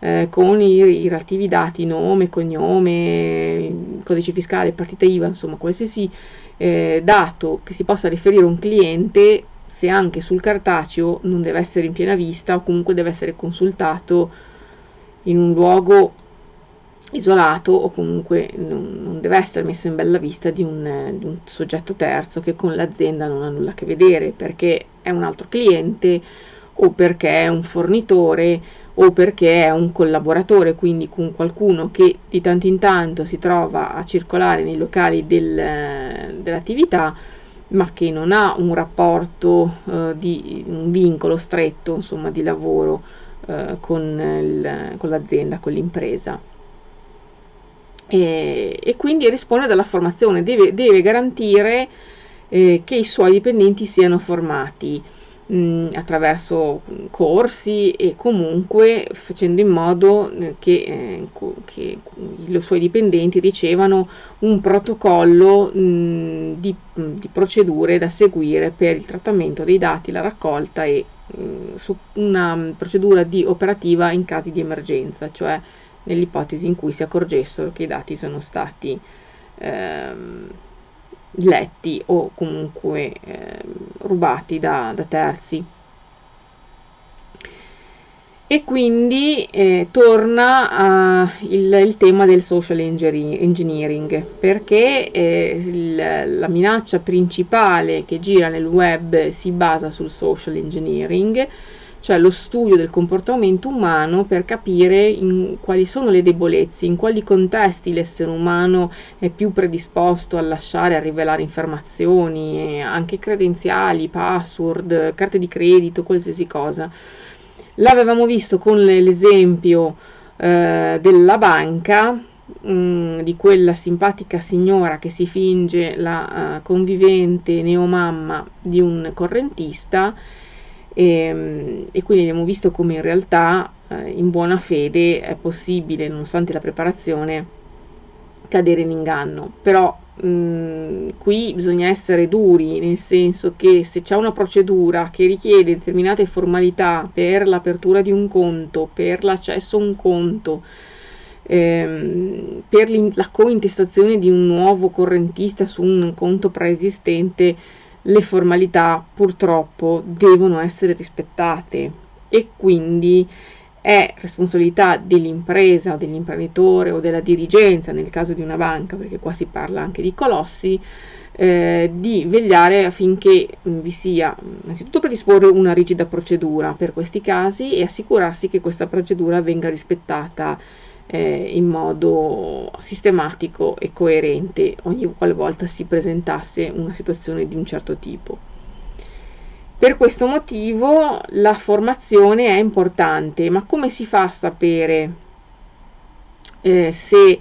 eh, 0.00 0.28
con 0.30 0.60
i, 0.60 0.74
i, 0.76 1.08
relativi 1.08 1.48
dati, 1.48 1.84
nome, 1.84 2.28
cognome, 2.28 4.00
codice 4.04 4.32
fiscale, 4.32 4.72
partita 4.72 5.04
IVA, 5.04 5.26
insomma 5.26 5.56
qualsiasi 5.56 6.10
eh, 6.56 7.00
dato 7.04 7.60
che 7.64 7.74
si 7.74 7.84
possa 7.84 8.08
riferire 8.08 8.42
a 8.42 8.46
un 8.46 8.58
cliente, 8.58 9.44
se 9.66 9.88
anche 9.88 10.20
sul 10.20 10.40
cartaceo 10.40 11.20
non 11.22 11.40
deve 11.40 11.60
essere 11.60 11.86
in 11.86 11.92
piena 11.92 12.14
vista 12.14 12.56
o 12.56 12.62
comunque 12.62 12.94
deve 12.94 13.10
essere 13.10 13.36
consultato 13.36 14.30
in 15.24 15.38
un 15.38 15.52
luogo 15.52 16.12
isolato 17.12 17.72
o 17.72 17.90
comunque 17.90 18.50
non, 18.56 19.00
non, 19.02 19.20
deve 19.20 19.36
essere 19.38 19.64
messo 19.64 19.86
in 19.86 19.94
bella 19.94 20.18
vista 20.18 20.50
di 20.50 20.62
un, 20.62 21.14
di 21.16 21.24
un, 21.24 21.38
soggetto 21.44 21.94
terzo 21.94 22.40
che 22.40 22.54
con 22.54 22.74
l'azienda 22.74 23.26
non 23.26 23.42
ha 23.42 23.48
nulla 23.48 23.70
a 23.70 23.74
che 23.74 23.86
vedere 23.86 24.32
perché 24.36 24.84
è 25.00 25.10
un 25.10 25.22
altro 25.22 25.46
cliente 25.48 26.20
o 26.80 26.90
perché 26.90 27.42
è 27.42 27.48
un 27.48 27.62
fornitore 27.62 28.60
o 29.00 29.12
perché 29.12 29.64
è 29.64 29.70
un 29.70 29.92
collaboratore, 29.92 30.74
quindi 30.74 31.08
con 31.08 31.32
qualcuno 31.34 31.90
che 31.92 32.18
di 32.28 32.40
tanto 32.40 32.66
in 32.66 32.78
tanto 32.78 33.24
si 33.24 33.38
trova 33.38 33.94
a 33.94 34.04
circolare 34.04 34.64
nei 34.64 34.76
locali 34.76 35.26
del, 35.26 36.34
dell'attività 36.40 37.14
ma 37.68 37.90
che 37.92 38.10
non 38.10 38.32
ha 38.32 38.54
un 38.56 38.74
rapporto 38.74 39.74
eh, 39.84 40.12
di 40.16 40.64
un 40.66 40.90
vincolo 40.90 41.36
stretto 41.36 41.96
insomma 41.96 42.30
di 42.30 42.42
lavoro 42.42 43.02
eh, 43.46 43.76
con, 43.78 44.02
il, 44.02 44.96
con 44.96 45.10
l'azienda, 45.10 45.58
con 45.58 45.72
l'impresa. 45.72 46.40
E, 48.10 48.78
e 48.82 48.96
quindi 48.96 49.28
risponde 49.28 49.66
dalla 49.66 49.84
formazione, 49.84 50.42
deve, 50.42 50.72
deve 50.72 51.02
garantire 51.02 51.88
eh, 52.48 52.80
che 52.84 52.94
i 52.96 53.04
suoi 53.04 53.32
dipendenti 53.32 53.84
siano 53.84 54.18
formati 54.18 55.02
mh, 55.48 55.88
attraverso 55.94 56.82
corsi 57.10 57.90
e 57.92 58.14
comunque 58.16 59.08
facendo 59.12 59.60
in 59.60 59.68
modo 59.68 60.30
eh, 60.30 60.56
che, 60.58 60.84
eh, 60.86 61.28
che, 61.64 61.98
i 62.46 62.60
suoi 62.60 62.78
dipendenti 62.78 63.40
ricevano 63.40 64.08
un 64.40 64.60
protocollo 64.60 65.70
mh, 65.72 66.54
di, 66.60 66.74
di, 66.94 67.28
procedure 67.32 67.98
da 67.98 68.08
seguire 68.08 68.72
per 68.74 68.96
il 68.96 69.04
trattamento 69.04 69.64
dei 69.64 69.78
dati, 69.78 70.12
la 70.12 70.20
raccolta 70.20 70.84
e 70.84 71.04
mh, 71.26 71.76
su 71.76 71.96
una 72.14 72.72
procedura 72.76 73.22
di 73.22 73.44
operativa 73.44 74.12
in 74.12 74.24
casi 74.24 74.52
di 74.52 74.60
emergenza, 74.60 75.30
cioè 75.32 75.60
nell'ipotesi 76.04 76.66
in 76.66 76.74
cui 76.74 76.92
si 76.92 77.02
accorgessero 77.02 77.70
che 77.72 77.84
i 77.84 77.86
dati 77.86 78.16
sono 78.16 78.40
stati 78.40 78.98
ehm, 79.56 80.48
letti 81.38 82.02
o 82.06 82.30
comunque 82.34 83.12
ehm, 83.24 83.72
rubati 83.98 84.58
da, 84.58 84.92
da, 84.94 85.04
terzi. 85.04 85.64
E 88.50 88.64
quindi 88.64 89.44
eh, 89.50 89.88
torna 89.90 91.30
il, 91.40 91.70
il, 91.70 91.96
tema 91.98 92.24
del 92.24 92.42
social 92.42 92.78
engineering, 92.78 94.22
perché 94.22 95.10
eh, 95.10 95.62
il, 95.62 96.38
la 96.38 96.48
minaccia 96.48 96.98
principale 96.98 98.06
che 98.06 98.18
gira 98.20 98.48
nel 98.48 98.64
web 98.64 99.28
si 99.28 99.50
basa 99.50 99.90
sul 99.90 100.08
social 100.08 100.56
engineering, 100.56 101.46
cioè 102.08 102.16
lo 102.16 102.30
studio 102.30 102.74
del 102.74 102.88
comportamento 102.88 103.68
umano 103.68 104.24
per 104.24 104.46
capire 104.46 105.14
quali 105.60 105.84
sono 105.84 106.08
le 106.08 106.22
debolezze, 106.22 106.86
in 106.86 106.96
quali 106.96 107.22
contesti 107.22 107.92
l'essere 107.92 108.30
umano 108.30 108.90
è 109.18 109.28
più 109.28 109.52
predisposto 109.52 110.38
a 110.38 110.40
lasciare, 110.40 110.96
a 110.96 111.00
rivelare 111.00 111.42
informazioni, 111.42 112.82
anche 112.82 113.18
credenziali, 113.18 114.08
password, 114.08 115.12
carte 115.14 115.38
di 115.38 115.48
credito, 115.48 116.02
qualsiasi 116.02 116.46
cosa. 116.46 116.90
L'avevamo 117.74 118.24
visto 118.24 118.56
con 118.56 118.80
l'esempio 118.80 119.94
eh, 120.38 120.98
della 121.02 121.36
banca, 121.36 122.12
mh, 122.12 122.72
mm, 122.72 123.20
di 123.20 123.36
quella 123.36 123.74
simpatica 123.74 124.40
signora 124.40 124.98
che 124.98 125.10
si 125.10 125.26
finge 125.26 125.94
la 125.94 126.56
uh, 126.56 126.62
convivente 126.62 127.60
neomamma 127.60 128.46
di 128.62 128.80
un 128.80 129.10
correntista 129.12 130.14
e, 130.98 131.04
ehm, 131.04 131.84
e 131.92 132.02
quindi 132.02 132.24
abbiamo 132.24 132.44
visto 132.44 132.72
come 132.72 132.94
in 132.94 133.02
realtà 133.02 133.72
eh, 133.88 134.10
in 134.10 134.30
buona 134.30 134.58
fede 134.58 135.20
è 135.20 135.36
possibile, 135.36 136.08
nonostante 136.08 136.52
la 136.52 136.58
preparazione, 136.58 137.46
cadere 138.48 138.80
in 138.80 138.90
inganno, 138.90 139.52
però 139.62 139.96
mh, 140.22 141.10
qui 141.18 141.52
bisogna 141.54 141.88
essere 141.88 142.26
duri, 142.28 142.80
nel 142.80 142.96
senso 142.98 143.54
che 143.56 143.84
se 143.84 144.02
c'è 144.02 144.16
una 144.16 144.32
procedura 144.32 145.10
che 145.10 145.26
richiede 145.26 145.74
determinate 145.74 146.26
formalità 146.26 147.08
per 147.12 147.46
l'apertura 147.46 148.02
di 148.02 148.10
un 148.10 148.26
conto, 148.28 148.90
per 148.92 149.22
l'accesso 149.22 149.76
a 149.76 149.80
un 149.80 149.94
conto, 149.96 150.64
ehm, 151.42 152.64
per 152.68 152.90
la 153.14 153.28
cointestazione 153.30 154.18
di 154.18 154.28
un 154.30 154.46
nuovo 154.46 154.90
correntista 154.90 155.66
su 155.66 155.82
un 155.82 156.12
conto 156.14 156.50
preesistente, 156.50 157.56
le 158.08 158.22
formalità 158.22 159.04
purtroppo 159.14 160.02
devono 160.04 160.58
essere 160.60 160.94
rispettate 160.94 161.90
e 162.28 162.48
quindi 162.56 163.26
è 163.80 164.12
responsabilità 164.18 165.00
dell'impresa 165.02 165.96
dell'imprenditore 165.96 166.90
o 166.90 167.00
della 167.00 167.20
dirigenza 167.20 167.92
nel 167.92 168.10
caso 168.10 168.32
di 168.32 168.42
una 168.42 168.56
banca, 168.56 168.96
perché 168.96 169.18
qua 169.18 169.32
si 169.32 169.44
parla 169.44 169.82
anche 169.82 170.02
di 170.02 170.14
colossi, 170.14 170.78
eh, 171.32 171.90
di 171.92 172.24
vegliare 172.26 172.84
affinché 172.84 173.48
mm, 173.66 173.80
vi 173.80 173.90
sia 173.90 174.34
innanzitutto 174.62 175.00
predisporre 175.00 175.46
una 175.46 175.72
rigida 175.72 176.04
procedura 176.04 176.74
per 176.76 176.92
questi 176.92 177.20
casi 177.20 177.74
e 177.74 177.82
assicurarsi 177.82 178.48
che 178.48 178.60
questa 178.60 178.86
procedura 178.86 179.40
venga 179.40 179.68
rispettata 179.68 180.58
eh, 181.10 181.50
in 181.54 181.66
modo 181.66 182.70
sistematico 182.78 183.76
e 183.78 183.92
coerente 183.92 184.76
ogni 184.82 185.12
qualvolta 185.16 185.66
si 185.66 185.84
presentasse 185.84 186.70
una 186.72 186.92
situazione 186.92 187.48
di 187.48 187.54
un 187.54 187.64
certo 187.64 187.96
tipo. 187.96 188.38
Per 189.78 189.96
questo 189.96 190.26
motivo 190.26 191.20
la 191.28 191.54
formazione 191.54 192.48
è 192.48 192.58
importante, 192.58 193.48
ma 193.48 193.62
come 193.62 193.88
si 193.88 194.04
fa 194.04 194.24
a 194.24 194.30
sapere 194.30 195.12
eh, 196.60 196.92
se 196.92 197.40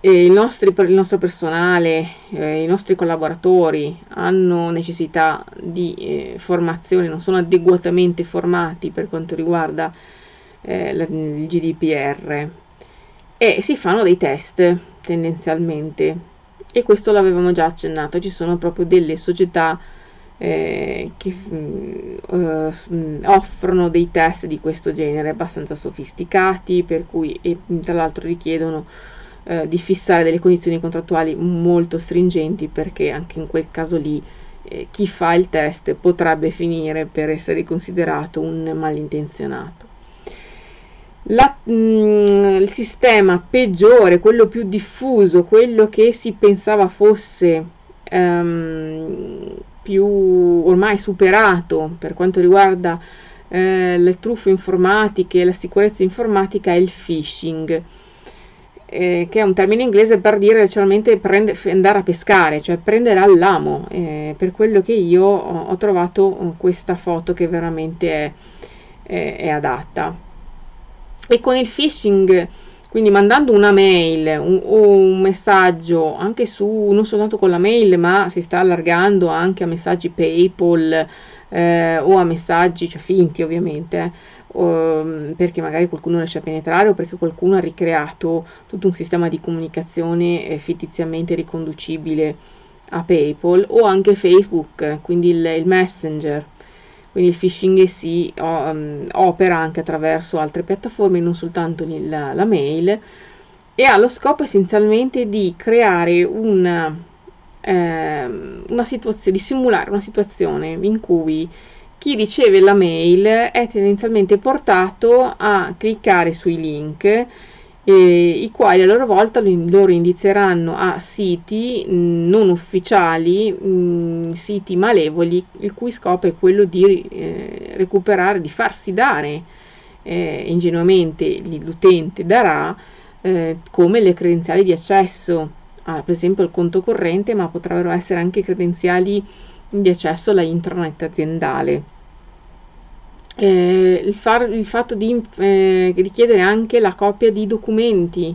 eh, 0.00 0.24
il, 0.24 0.32
nostri, 0.32 0.74
il, 0.76 0.92
nostro 0.92 1.16
personale, 1.16 2.06
eh, 2.30 2.62
i 2.62 2.66
nostri 2.66 2.94
collaboratori 2.94 3.98
hanno 4.08 4.70
necessità 4.70 5.42
di 5.58 5.94
eh, 5.94 6.34
formazione, 6.38 7.08
non 7.08 7.20
sono 7.20 7.38
adeguatamente 7.38 8.24
formati 8.24 8.90
per 8.90 9.08
quanto 9.08 9.34
riguarda 9.34 9.90
eh, 10.60 10.92
la, 10.92 11.04
il 11.04 11.46
GDPR? 11.46 12.62
E 13.44 13.60
si 13.60 13.76
fanno 13.76 14.02
dei 14.02 14.16
test 14.16 14.74
tendenzialmente 15.02 16.16
e 16.72 16.82
questo 16.82 17.12
l'avevamo 17.12 17.52
già 17.52 17.66
accennato, 17.66 18.18
ci 18.18 18.30
sono 18.30 18.56
proprio 18.56 18.86
delle 18.86 19.18
società 19.18 19.78
eh, 20.38 21.10
che 21.18 21.36
uh, 22.26 22.72
offrono 23.24 23.90
dei 23.90 24.10
test 24.10 24.46
di 24.46 24.58
questo 24.60 24.94
genere 24.94 25.28
abbastanza 25.28 25.74
sofisticati, 25.74 26.84
per 26.84 27.04
cui 27.06 27.38
e, 27.42 27.58
tra 27.82 27.92
l'altro 27.92 28.26
richiedono 28.26 28.86
uh, 29.42 29.66
di 29.66 29.76
fissare 29.76 30.24
delle 30.24 30.38
condizioni 30.38 30.80
contrattuali 30.80 31.34
molto 31.34 31.98
stringenti 31.98 32.68
perché 32.68 33.10
anche 33.10 33.40
in 33.40 33.46
quel 33.46 33.66
caso 33.70 33.98
lì 33.98 34.22
eh, 34.62 34.86
chi 34.90 35.06
fa 35.06 35.34
il 35.34 35.50
test 35.50 35.92
potrebbe 35.92 36.48
finire 36.48 37.04
per 37.04 37.28
essere 37.28 37.62
considerato 37.62 38.40
un 38.40 38.72
malintenzionato. 38.74 39.93
La, 41.28 41.56
mh, 41.62 41.72
il 42.60 42.70
sistema 42.70 43.42
peggiore, 43.48 44.18
quello 44.18 44.46
più 44.46 44.64
diffuso, 44.68 45.44
quello 45.44 45.88
che 45.88 46.12
si 46.12 46.32
pensava 46.32 46.88
fosse 46.88 47.64
um, 48.10 49.54
più 49.82 50.04
ormai 50.04 50.98
superato 50.98 51.96
per 51.98 52.14
quanto 52.14 52.40
riguarda 52.40 52.98
eh, 53.48 53.96
le 53.98 54.18
truffe 54.18 54.50
informatiche 54.50 55.40
e 55.40 55.44
la 55.44 55.52
sicurezza 55.52 56.02
informatica 56.02 56.72
è 56.72 56.76
il 56.76 56.90
phishing, 56.90 57.82
eh, 58.86 59.26
che 59.30 59.38
è 59.38 59.42
un 59.42 59.54
termine 59.54 59.82
inglese 59.82 60.18
per 60.18 60.38
dire 60.38 60.58
letteralmente 60.58 61.16
prende, 61.18 61.56
andare 61.70 61.98
a 61.98 62.02
pescare, 62.02 62.60
cioè 62.60 62.76
prendere 62.76 63.20
all'amo. 63.20 63.86
Eh, 63.90 64.34
per 64.36 64.52
quello 64.52 64.82
che 64.82 64.92
io 64.92 65.24
ho, 65.24 65.66
ho, 65.68 65.76
trovato 65.76 66.54
questa 66.58 66.96
foto 66.96 67.32
che 67.32 67.48
veramente 67.48 68.12
è, 68.12 68.32
è, 69.02 69.36
è 69.38 69.48
adatta. 69.48 70.32
E 71.28 71.40
con 71.40 71.56
il 71.56 71.66
phishing 71.66 72.48
quindi 72.94 73.10
mandando 73.10 73.50
una 73.50 73.72
mail 73.72 74.38
un, 74.38 74.60
o 74.62 74.88
un 74.90 75.20
messaggio 75.20 76.14
anche 76.14 76.46
su, 76.46 76.90
non 76.92 77.04
soltanto 77.04 77.38
con 77.38 77.50
la 77.50 77.58
mail, 77.58 77.98
ma 77.98 78.28
si 78.30 78.40
sta 78.40 78.60
allargando 78.60 79.26
anche 79.26 79.64
a 79.64 79.66
messaggi 79.66 80.10
PayPal 80.10 81.04
eh, 81.48 81.98
o 81.98 82.14
a 82.14 82.22
messaggi, 82.22 82.88
cioè 82.88 83.00
finti 83.00 83.42
ovviamente, 83.42 84.12
eh, 84.46 85.34
perché 85.36 85.60
magari 85.60 85.88
qualcuno 85.88 86.18
riesce 86.18 86.38
a 86.38 86.42
penetrare 86.42 86.90
o 86.90 86.94
perché 86.94 87.16
qualcuno 87.16 87.56
ha 87.56 87.58
ricreato 87.58 88.46
tutto 88.68 88.86
un 88.86 88.94
sistema 88.94 89.28
di 89.28 89.40
comunicazione 89.40 90.46
eh, 90.46 90.58
fittiziamente 90.58 91.34
riconducibile 91.34 92.36
a 92.90 93.02
PayPal 93.02 93.64
o 93.70 93.82
anche 93.86 94.14
Facebook, 94.14 94.98
quindi 95.02 95.30
il, 95.30 95.44
il 95.44 95.66
Messenger 95.66 96.44
quindi 97.14 97.30
il 97.30 97.36
phishing 97.36 97.84
si 97.84 98.32
um, 98.38 99.06
opera 99.12 99.56
anche 99.56 99.78
attraverso 99.78 100.40
altre 100.40 100.64
piattaforme, 100.64 101.20
non 101.20 101.36
soltanto 101.36 101.86
la, 101.86 102.32
la 102.32 102.44
mail, 102.44 102.98
e 103.76 103.84
ha 103.84 103.96
lo 103.96 104.08
scopo 104.08 104.42
essenzialmente 104.42 105.28
di 105.28 105.54
creare 105.56 106.24
una, 106.24 106.92
eh, 107.60 108.24
una 108.68 108.84
situazione, 108.84 109.36
di 109.36 109.42
simulare 109.42 109.90
una 109.90 110.00
situazione 110.00 110.76
in 110.80 110.98
cui 110.98 111.48
chi 111.98 112.16
riceve 112.16 112.58
la 112.58 112.74
mail 112.74 113.24
è 113.52 113.68
tendenzialmente 113.70 114.36
portato 114.38 115.34
a 115.36 115.72
cliccare 115.78 116.34
sui 116.34 116.60
link 116.60 117.26
i 117.92 118.50
quali 118.50 118.82
a 118.82 118.86
loro 118.86 119.04
volta 119.04 119.40
loro 119.40 119.92
indizieranno 119.92 120.74
a 120.74 120.98
siti 120.98 121.84
mm, 121.86 122.28
non 122.28 122.48
ufficiali, 122.48 123.52
mm, 123.52 124.30
siti 124.32 124.74
malevoli, 124.76 125.44
il 125.60 125.74
cui 125.74 125.90
scopo 125.90 126.26
è 126.26 126.34
quello 126.38 126.64
di 126.64 127.02
eh, 127.10 127.72
recuperare, 127.76 128.40
di 128.40 128.48
farsi 128.48 128.94
dare 128.94 129.42
eh, 130.02 130.44
ingenuamente 130.46 131.42
l'utente 131.60 132.24
darà 132.24 132.74
eh, 133.20 133.58
come 133.70 134.00
le 134.00 134.14
credenziali 134.14 134.64
di 134.64 134.72
accesso. 134.72 135.62
A 135.86 136.00
per 136.02 136.14
esempio 136.14 136.44
il 136.44 136.50
conto 136.50 136.80
corrente, 136.80 137.34
ma 137.34 137.48
potrebbero 137.48 137.90
essere 137.90 138.18
anche 138.18 138.42
credenziali 138.42 139.22
di 139.68 139.88
accesso 139.90 140.30
alla 140.30 140.42
intranet 140.42 141.02
aziendale 141.02 141.93
eh, 143.36 144.02
il, 144.04 144.14
far, 144.14 144.48
il, 144.50 144.66
fatto 144.66 144.94
di 144.94 145.20
eh, 145.36 145.92
richiedere 145.96 146.40
anche 146.40 146.78
la 146.78 146.94
copia 146.94 147.30
di 147.32 147.46
documenti, 147.46 148.34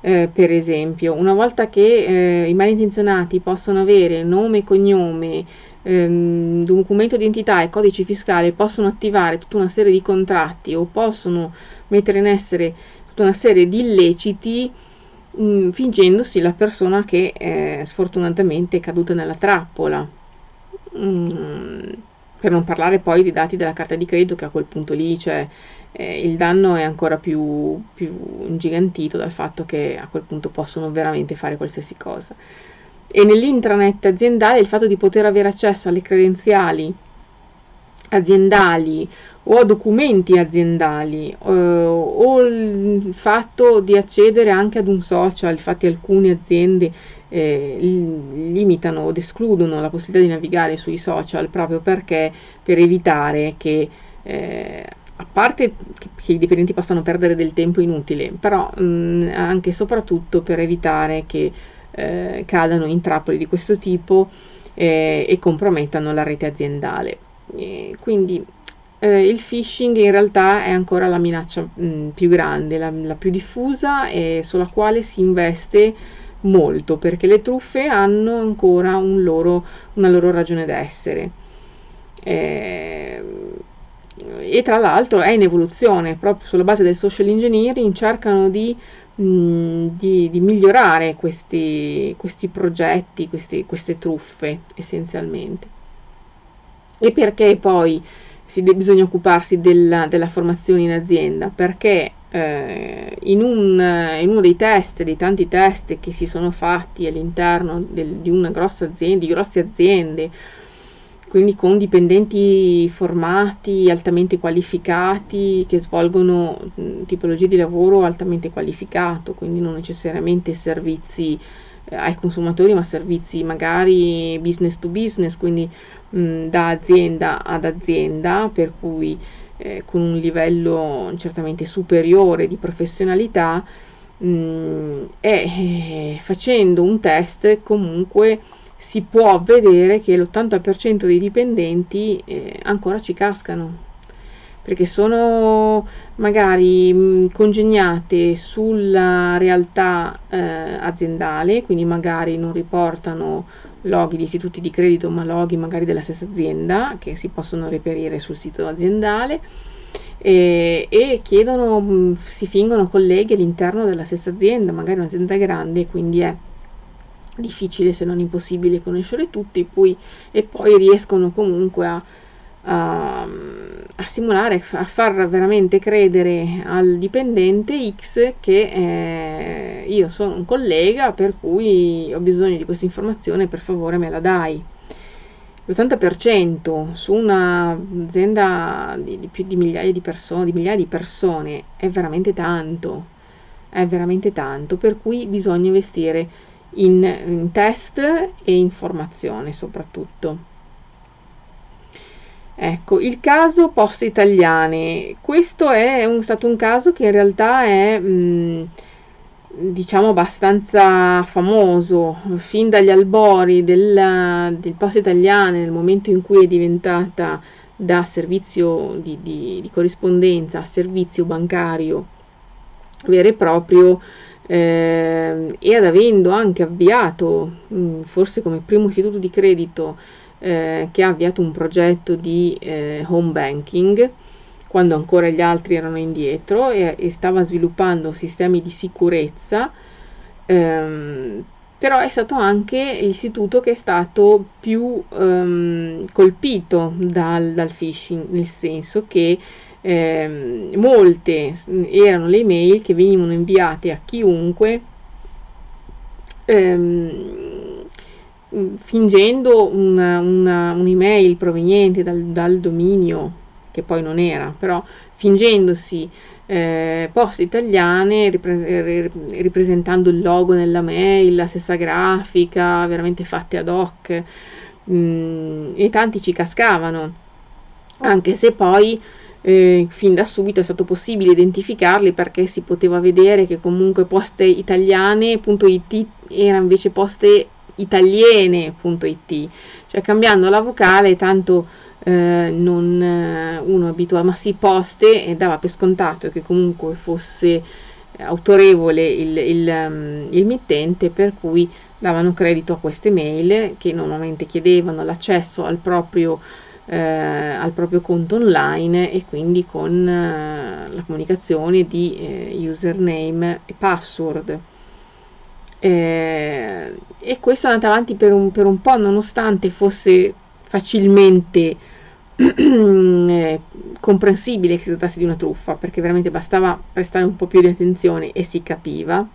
eh, 0.00 0.28
per 0.32 0.50
esempio, 0.50 1.14
una 1.14 1.34
volta 1.34 1.68
che 1.68 2.44
eh, 2.44 2.48
i 2.48 2.54
malintenzionati 2.54 3.40
possono 3.40 3.80
avere 3.80 4.22
nome 4.22 4.58
e 4.58 4.64
cognome, 4.64 5.44
ehm, 5.82 6.64
documento 6.64 7.16
di 7.16 7.24
identità 7.24 7.62
e 7.62 7.70
codice 7.70 8.04
fiscale, 8.04 8.52
possono 8.52 8.88
attivare 8.88 9.38
tutta 9.38 9.56
una 9.58 9.68
serie 9.68 9.92
di 9.92 10.02
contratti 10.02 10.74
o 10.74 10.84
possono 10.90 11.52
mettere 11.88 12.18
in 12.18 12.26
essere 12.26 12.74
tutta 13.08 13.22
una 13.22 13.32
serie 13.34 13.68
di 13.68 13.80
illeciti 13.80 14.70
mh, 15.32 15.42
mm, 15.42 15.70
fingendosi 15.70 16.40
la 16.40 16.52
persona 16.52 17.04
che 17.04 17.32
eh, 17.36 17.82
sfortunatamente 17.84 18.78
è 18.78 18.80
caduta 18.80 19.14
nella 19.14 19.34
trappola. 19.34 20.08
Mm 20.98 22.05
per 22.38 22.50
non 22.50 22.64
parlare 22.64 22.98
poi 22.98 23.22
dei 23.22 23.32
dati 23.32 23.56
della 23.56 23.72
carta 23.72 23.94
di 23.94 24.04
credito 24.04 24.34
che 24.34 24.44
a 24.44 24.50
quel 24.50 24.64
punto 24.64 24.94
lì 24.94 25.18
cioè, 25.18 25.46
eh, 25.92 26.20
il 26.20 26.36
danno 26.36 26.74
è 26.74 26.82
ancora 26.82 27.16
più, 27.16 27.82
più 27.94 28.14
ingigantito 28.46 29.16
dal 29.16 29.32
fatto 29.32 29.64
che 29.64 29.98
a 30.00 30.06
quel 30.08 30.22
punto 30.22 30.48
possono 30.50 30.90
veramente 30.90 31.34
fare 31.34 31.56
qualsiasi 31.56 31.96
cosa. 31.96 32.34
E 33.08 33.24
nell'intranet 33.24 34.04
aziendale 34.04 34.58
il 34.58 34.66
fatto 34.66 34.86
di 34.86 34.96
poter 34.96 35.24
avere 35.24 35.48
accesso 35.48 35.88
alle 35.88 36.02
credenziali 36.02 36.92
aziendali 38.08 39.08
o 39.48 39.58
a 39.58 39.64
documenti 39.64 40.38
aziendali 40.38 41.30
eh, 41.30 41.36
o 41.50 42.40
il 42.40 43.12
fatto 43.12 43.80
di 43.80 43.96
accedere 43.96 44.50
anche 44.50 44.78
ad 44.78 44.88
un 44.88 45.00
social, 45.00 45.52
infatti 45.52 45.86
alcune 45.86 46.30
aziende 46.32 46.90
eh, 47.28 47.76
limitano 47.80 49.02
o 49.02 49.12
escludono 49.14 49.80
la 49.80 49.90
possibilità 49.90 50.26
di 50.26 50.32
navigare 50.32 50.76
sui 50.76 50.96
social 50.96 51.48
proprio 51.48 51.80
perché 51.80 52.32
per 52.62 52.78
evitare 52.78 53.54
che 53.56 53.88
eh, 54.22 54.84
a 55.18 55.26
parte 55.30 55.74
che, 55.98 56.32
i 56.32 56.38
dipendenti 56.38 56.74
possano 56.74 57.02
perdere 57.02 57.34
del 57.34 57.52
tempo 57.52 57.80
inutile, 57.80 58.32
però 58.38 58.70
mh, 58.70 59.30
anche 59.32 59.70
e 59.70 59.72
soprattutto 59.72 60.42
per 60.42 60.58
evitare 60.58 61.24
che 61.26 61.52
eh, 61.92 62.42
cadano 62.46 62.84
in 62.84 63.00
trappole 63.00 63.38
di 63.38 63.46
questo 63.46 63.78
tipo 63.78 64.28
eh, 64.74 65.24
e 65.26 65.38
compromettano 65.38 66.12
la 66.12 66.22
rete 66.22 66.46
aziendale. 66.46 67.18
E 67.54 67.96
quindi 67.98 68.44
eh, 69.06 69.28
il 69.28 69.40
phishing 69.40 69.96
in 69.96 70.10
realtà 70.10 70.64
è 70.64 70.70
ancora 70.70 71.06
la 71.06 71.18
minaccia 71.18 71.62
mh, 71.62 72.08
più 72.08 72.28
grande, 72.28 72.78
la, 72.78 72.90
la 72.90 73.14
più 73.14 73.30
diffusa 73.30 74.08
e 74.08 74.42
sulla 74.44 74.66
quale 74.66 75.02
si 75.02 75.20
investe 75.20 75.94
molto 76.40 76.96
perché 76.96 77.26
le 77.26 77.42
truffe 77.42 77.86
hanno 77.86 78.38
ancora 78.38 78.96
un 78.96 79.22
loro, 79.22 79.64
una 79.94 80.08
loro 80.08 80.30
ragione 80.30 80.64
d'essere. 80.64 81.30
Eh, 82.22 83.22
e 84.40 84.62
tra 84.62 84.78
l'altro 84.78 85.20
è 85.20 85.30
in 85.30 85.42
evoluzione, 85.42 86.16
proprio 86.18 86.48
sulla 86.48 86.64
base 86.64 86.82
del 86.82 86.96
social 86.96 87.28
engineering 87.28 87.92
cercano 87.94 88.48
di 88.48 88.76
mh, 89.16 89.88
di, 89.98 90.30
di, 90.30 90.40
migliorare 90.40 91.14
questi, 91.14 92.14
questi 92.16 92.48
progetti, 92.48 93.28
questi, 93.28 93.64
queste 93.66 93.98
truffe 93.98 94.60
essenzialmente. 94.74 95.74
E 96.98 97.12
perché 97.12 97.56
poi 97.56 98.02
si 98.46 98.62
bisogna 98.62 99.04
occuparsi 99.04 99.60
della, 99.60 100.06
della, 100.06 100.28
formazione 100.28 100.82
in 100.82 100.92
azienda? 100.92 101.50
Perché 101.54 102.12
eh, 102.30 103.16
in, 103.24 103.42
un, 103.42 104.18
in, 104.20 104.28
uno 104.28 104.40
dei 104.40 104.56
test, 104.56 105.02
dei 105.02 105.16
tanti 105.16 105.48
test 105.48 105.98
che 106.00 106.12
si 106.12 106.26
sono 106.26 106.50
fatti 106.50 107.06
all'interno 107.06 107.84
del, 107.86 108.06
di 108.06 108.30
una 108.30 108.50
grossa 108.50 108.84
azienda, 108.84 109.26
di 109.26 109.32
grosse 109.32 109.60
aziende, 109.60 110.30
quindi 111.28 111.56
con 111.56 111.76
dipendenti 111.76 112.88
formati, 112.88 113.90
altamente 113.90 114.38
qualificati, 114.38 115.66
che 115.68 115.80
svolgono 115.80 116.56
tipologie 117.04 117.48
di 117.48 117.56
lavoro 117.56 118.04
altamente 118.04 118.50
qualificato, 118.50 119.34
quindi 119.34 119.60
non 119.60 119.74
necessariamente 119.74 120.54
servizi 120.54 121.38
eh, 121.88 121.94
ai 121.96 122.14
consumatori, 122.14 122.74
ma 122.74 122.82
servizi 122.82 123.42
magari 123.42 124.38
business 124.40 124.78
to 124.78 124.88
business, 124.88 125.36
quindi 125.36 125.68
mh, 126.10 126.46
da 126.48 126.68
azienda 126.68 127.44
ad 127.44 127.64
azienda, 127.64 128.50
per 128.52 128.74
cui 128.78 129.22
eh, 129.56 129.82
con 129.84 130.00
un 130.02 130.16
livello 130.18 131.12
certamente 131.16 131.64
superiore 131.64 132.46
di 132.46 132.58
professionalità 132.58 133.64
mh, 134.16 135.04
e 135.20 136.14
eh, 136.14 136.20
facendo 136.22 136.82
un 136.82 137.00
test 137.00 137.62
comunque 137.62 138.42
si 138.76 139.06
può 139.06 139.40
vedere 139.42 140.00
che 140.00 140.16
l'80% 140.16 141.06
dei 141.06 141.18
dipendenti 141.18 142.18
eh, 142.24 142.58
ancora 142.62 143.00
ci 143.00 143.14
cascano 143.14 143.85
perché 144.66 144.84
sono 144.84 145.86
magari 146.16 146.92
mh, 146.92 147.30
congegnate 147.30 148.34
sulla 148.34 149.36
realtà 149.38 150.18
eh, 150.28 150.36
aziendale, 150.80 151.62
quindi 151.62 151.84
magari 151.84 152.36
non 152.36 152.52
riportano 152.52 153.46
loghi 153.82 154.16
di 154.16 154.24
istituti 154.24 154.60
di 154.60 154.70
credito, 154.70 155.08
ma 155.08 155.22
loghi 155.22 155.56
magari 155.56 155.84
della 155.84 156.02
stessa 156.02 156.24
azienda 156.24 156.96
che 156.98 157.14
si 157.14 157.28
possono 157.28 157.68
reperire 157.68 158.18
sul 158.18 158.34
sito 158.34 158.66
aziendale 158.66 159.40
e, 160.18 160.88
e 160.90 161.20
chiedono, 161.22 161.78
mh, 161.78 162.16
si 162.26 162.48
fingono 162.48 162.88
colleghi 162.88 163.34
all'interno 163.34 163.84
della 163.84 164.02
stessa 164.02 164.30
azienda, 164.30 164.72
magari 164.72 164.98
un'azienda 164.98 165.36
grande, 165.36 165.86
quindi 165.86 166.18
è 166.22 166.34
difficile 167.36 167.92
se 167.92 168.04
non 168.04 168.18
impossibile 168.18 168.82
conoscere 168.82 169.30
tutti 169.30 169.62
poi, 169.62 169.96
e 170.32 170.42
poi 170.42 170.76
riescono 170.76 171.30
comunque 171.30 171.86
a, 171.86 172.02
a, 172.68 173.22
a, 173.22 174.04
simulare, 174.04 174.62
a 174.72 174.84
far 174.84 175.28
veramente 175.28 175.78
credere 175.78 176.62
al 176.64 176.98
dipendente 176.98 177.92
X 177.96 178.34
che 178.40 179.82
eh, 179.82 179.84
io 179.88 180.08
sono 180.08 180.34
un 180.34 180.44
collega 180.44 181.12
per 181.12 181.34
cui 181.38 182.12
ho 182.12 182.20
bisogno 182.20 182.56
di 182.56 182.64
questa 182.64 182.84
informazione, 182.84 183.46
per 183.46 183.60
favore 183.60 183.98
me 183.98 184.10
la 184.10 184.20
dai. 184.20 184.62
L'80% 185.68 186.94
su 186.94 187.12
un'azienda 187.12 188.96
di, 188.98 189.18
di 189.18 189.26
più 189.26 189.44
di 189.44 189.56
migliaia 189.56 189.90
di 189.90 190.00
persone, 190.00 190.44
di 190.44 190.52
migliaia 190.52 190.76
di 190.76 190.86
persone 190.86 191.64
è 191.76 191.88
veramente 191.88 192.32
tanto, 192.32 193.06
è 193.68 193.84
veramente 193.86 194.32
tanto, 194.32 194.76
per 194.76 194.96
cui 195.00 195.26
bisogna 195.26 195.66
investire 195.66 196.28
in, 196.74 197.02
in 197.02 197.50
test 197.52 197.98
e 197.98 198.56
informazione 198.56 199.52
soprattutto. 199.52 200.54
Ecco, 202.58 203.00
il 203.00 203.20
caso 203.20 203.68
Poste 203.68 204.06
Italiane. 204.06 205.16
Questo 205.20 205.70
è 205.70 206.04
un, 206.06 206.22
stato 206.22 206.46
un 206.46 206.56
caso 206.56 206.92
che 206.92 207.04
in 207.04 207.12
realtà 207.12 207.64
è, 207.64 207.98
mh, 207.98 208.68
diciamo, 209.50 210.08
abbastanza 210.08 211.22
famoso. 211.24 212.16
Fin 212.36 212.70
dagli 212.70 212.90
albori 212.90 213.62
della, 213.62 214.52
del 214.56 214.72
Poste 214.72 215.00
Italiane, 215.00 215.60
nel 215.60 215.70
momento 215.70 216.10
in 216.10 216.22
cui 216.22 216.44
è 216.44 216.48
diventata 216.48 217.40
da 217.76 218.04
servizio 218.04 218.96
di, 219.02 219.18
di, 219.22 219.60
di 219.60 219.70
corrispondenza 219.70 220.60
a 220.60 220.64
servizio 220.64 221.24
bancario 221.24 222.06
vero 223.04 223.28
e 223.28 223.32
proprio, 223.34 224.00
eh, 224.46 225.56
ed 225.58 225.84
avendo 225.84 226.30
anche 226.30 226.62
avviato, 226.62 227.50
mh, 227.68 227.78
mm, 227.78 228.02
forse 228.02 228.42
come 228.42 228.60
primo 228.64 228.88
istituto 228.88 229.18
di 229.18 229.30
credito, 229.30 229.96
eh, 230.38 230.88
che 230.92 231.02
ha 231.02 231.08
avviato 231.08 231.40
un 231.40 231.50
progetto 231.52 232.14
di 232.16 232.56
eh, 232.60 233.04
home 233.08 233.32
banking, 233.32 234.12
quando 234.68 234.94
ancora 234.94 235.28
gli 235.28 235.40
altri 235.40 235.76
erano 235.76 235.98
indietro, 235.98 236.70
e, 236.70 236.94
e 236.98 237.10
stava 237.10 237.44
sviluppando 237.44 238.12
sistemi 238.12 238.60
di 238.62 238.70
sicurezza, 238.70 239.72
ehm, 240.46 241.44
però 241.78 241.98
è 241.98 242.08
stato 242.08 242.34
anche 242.34 242.98
l'istituto 243.02 243.60
che 243.60 243.72
è 243.72 243.74
stato 243.74 244.52
più 244.58 245.04
ehm, 245.12 246.04
colpito 246.12 246.94
dal, 246.96 247.52
dal 247.54 247.72
phishing, 247.72 248.28
nel 248.30 248.46
senso 248.46 249.06
che 249.06 249.38
eh, 249.80 250.70
molte 250.76 251.54
erano 251.90 252.26
le 252.26 252.38
email 252.38 252.82
che 252.82 252.94
venivano 252.94 253.32
inviate 253.32 253.92
a 253.92 254.00
chiunque 254.04 254.82
ehm, 256.46 257.55
fingendo 258.76 259.72
una, 259.72 260.20
una, 260.20 260.72
un'email 260.72 261.36
proveniente 261.36 262.02
dal, 262.02 262.20
dal, 262.22 262.58
dominio 262.58 263.44
che 263.70 263.82
poi 263.82 264.02
non 264.02 264.18
era 264.18 264.54
però 264.58 264.82
fingendosi 265.16 266.08
eh, 266.46 267.10
poste 267.12 267.42
italiane 267.42 268.30
ripre- 268.30 269.10
ripresentando 269.30 270.10
il 270.10 270.22
logo 270.22 270.54
nella 270.54 270.80
mail 270.80 271.34
la 271.34 271.46
stessa 271.46 271.74
grafica 271.74 272.86
veramente 272.86 273.24
fatte 273.24 273.56
ad 273.58 273.68
hoc 273.68 274.22
mh, 274.84 274.94
mm, 274.94 275.72
e 275.76 275.90
tanti 275.90 276.22
ci 276.22 276.32
cascavano. 276.32 277.24
Anche 277.98 278.34
se 278.34 278.52
poi 278.52 279.00
eh, 279.40 279.86
fin 279.90 280.14
da 280.14 280.24
subito 280.24 280.60
è 280.60 280.62
stato 280.62 280.84
possibile 280.84 281.32
identificarli 281.32 282.12
perché 282.12 282.46
si 282.46 282.60
poteva 282.60 283.00
vedere 283.00 283.46
che 283.46 283.60
comunque 283.60 284.04
poste 284.04 284.44
italiane.it 284.44 286.06
era 286.28 286.58
invece 286.58 286.90
poste 286.90 287.46
italiene.it, 287.76 289.48
cioè 289.88 290.00
cambiando 290.02 290.48
la 290.48 290.60
vocale 290.60 291.16
tanto 291.16 291.66
eh, 292.04 292.50
non 292.52 293.02
eh, 293.02 293.58
uno 293.64 293.88
abituato, 293.88 294.26
ma 294.26 294.34
si 294.34 294.54
poste 294.58 295.24
e 295.24 295.36
dava 295.36 295.58
per 295.58 295.70
scontato 295.70 296.30
che 296.30 296.42
comunque 296.42 296.94
fosse 296.94 297.62
autorevole 298.18 299.06
il, 299.06 299.36
il, 299.36 299.68
um, 299.68 300.26
il 300.30 300.46
mittente 300.46 301.10
per 301.10 301.32
cui 301.38 301.70
davano 301.98 302.32
credito 302.32 302.72
a 302.72 302.78
queste 302.78 303.10
mail 303.10 303.74
che 303.78 303.92
normalmente 303.92 304.46
chiedevano 304.46 305.04
l'accesso 305.04 305.64
al 305.64 305.76
proprio 305.76 306.40
eh, 306.86 306.96
al 306.96 307.72
proprio 307.72 308.00
conto 308.00 308.36
online 308.36 309.10
e 309.10 309.24
quindi 309.28 309.66
con 309.66 310.08
eh, 310.08 310.88
la 310.88 311.02
comunicazione 311.02 311.86
di 311.86 312.16
eh, 312.16 312.68
username 312.68 313.60
e 313.66 313.74
password. 313.76 314.58
Eh, 315.78 316.94
e 317.18 317.40
questo 317.40 317.66
è 317.66 317.70
andato 317.70 317.92
avanti 317.92 318.14
per 318.14 318.32
un, 318.32 318.50
per 318.50 318.66
un 318.66 318.80
po', 318.80 318.96
nonostante 318.96 319.70
fosse 319.70 320.32
facilmente 320.62 321.76
eh, 322.36 323.60
comprensibile 324.00 324.76
che 324.76 324.82
si 324.82 324.90
trattasse 324.90 325.18
di 325.18 325.24
una 325.24 325.34
truffa, 325.34 325.74
perché 325.74 326.00
veramente 326.00 326.30
bastava 326.30 326.80
prestare 326.92 327.24
un 327.24 327.36
po' 327.36 327.46
più 327.46 327.60
di 327.60 327.68
attenzione 327.68 328.32
e 328.32 328.42
si 328.42 328.62
capiva. 328.62 329.26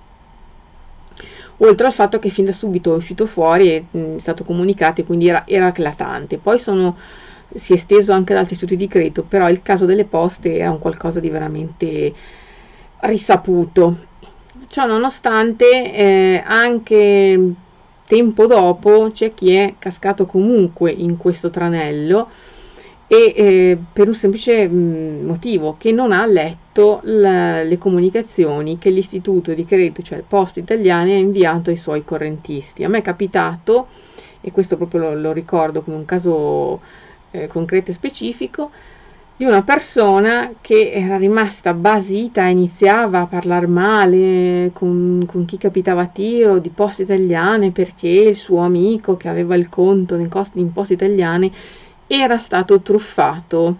Oltre 1.57 1.85
al 1.85 1.93
fatto 1.93 2.17
che 2.17 2.29
fin 2.29 2.45
da 2.45 2.53
subito 2.53 2.91
è 2.93 2.95
uscito 2.95 3.27
fuori 3.27 3.69
e 3.69 3.85
è 3.91 4.19
stato 4.19 4.43
comunicato 4.43 5.01
e 5.01 5.03
quindi 5.03 5.27
era, 5.27 5.43
era 5.45 5.67
eclatante. 5.67 6.37
Poi 6.37 6.57
sono 6.57 6.97
si 7.53 7.73
è 7.73 7.75
esteso 7.75 8.13
anche 8.13 8.33
ad 8.33 8.39
altri 8.39 8.53
istituti 8.53 8.77
di 8.77 8.87
credito, 8.87 9.23
però 9.23 9.49
il 9.49 9.61
caso 9.61 9.85
delle 9.85 10.05
poste 10.05 10.57
è 10.57 10.67
un 10.67 10.79
qualcosa 10.79 11.19
di 11.19 11.29
veramente 11.29 12.13
risaputo. 13.01 14.09
Ciò 14.67 14.85
nonostante, 14.85 15.93
eh, 15.93 16.43
anche 16.45 17.53
tempo 18.05 18.47
dopo 18.47 19.09
c'è 19.13 19.33
chi 19.33 19.53
è 19.53 19.75
cascato 19.79 20.25
comunque 20.25 20.91
in 20.91 21.15
questo 21.15 21.49
tranello 21.49 22.27
e 23.07 23.33
eh, 23.33 23.77
per 23.93 24.09
un 24.09 24.13
semplice 24.13 24.67
mh, 24.67 24.75
mm, 24.75 25.25
motivo 25.25 25.77
che 25.77 25.93
non 25.93 26.11
ha 26.11 26.25
letto 26.25 26.99
la, 27.03 27.63
le 27.63 27.77
comunicazioni 27.77 28.77
che 28.77 28.89
l'istituto 28.89 29.53
di 29.53 29.63
credito, 29.63 30.01
cioè 30.01 30.21
Poste 30.27 30.59
Italiane, 30.59 31.13
ha 31.13 31.17
inviato 31.17 31.69
ai 31.69 31.77
suoi 31.77 32.03
correntisti. 32.03 32.83
A 32.83 32.89
me 32.89 32.97
è 32.97 33.01
capitato, 33.01 33.87
e 34.41 34.51
questo 34.51 34.75
proprio 34.75 34.99
lo, 34.99 35.15
lo 35.15 35.31
ricordo 35.31 35.81
come 35.81 35.95
un 35.95 36.05
caso 36.05 36.81
eh, 37.31 37.47
concreto 37.47 37.91
e 37.91 37.93
specifico 37.93 38.71
di 39.41 39.47
una 39.47 39.63
persona 39.63 40.53
che 40.61 40.91
era 40.91 41.17
rimasta 41.17 41.73
basita, 41.73 42.43
iniziava 42.43 43.21
a 43.21 43.25
parlare 43.25 43.65
male 43.65 44.69
con, 44.71 45.23
con, 45.25 45.45
chi 45.45 45.57
capitava 45.57 46.01
a 46.03 46.05
tiro 46.05 46.59
di 46.59 46.69
poste 46.69 47.01
italiane 47.01 47.71
perché 47.71 48.07
il 48.07 48.35
suo 48.35 48.59
amico 48.59 49.17
che 49.17 49.27
aveva 49.27 49.55
il 49.55 49.67
conto 49.67 50.13
in, 50.13 50.29
cost- 50.29 50.57
in 50.57 50.71
poste 50.71 50.93
italiane 50.93 51.51
era 52.05 52.37
stato 52.37 52.81
truffato 52.81 53.77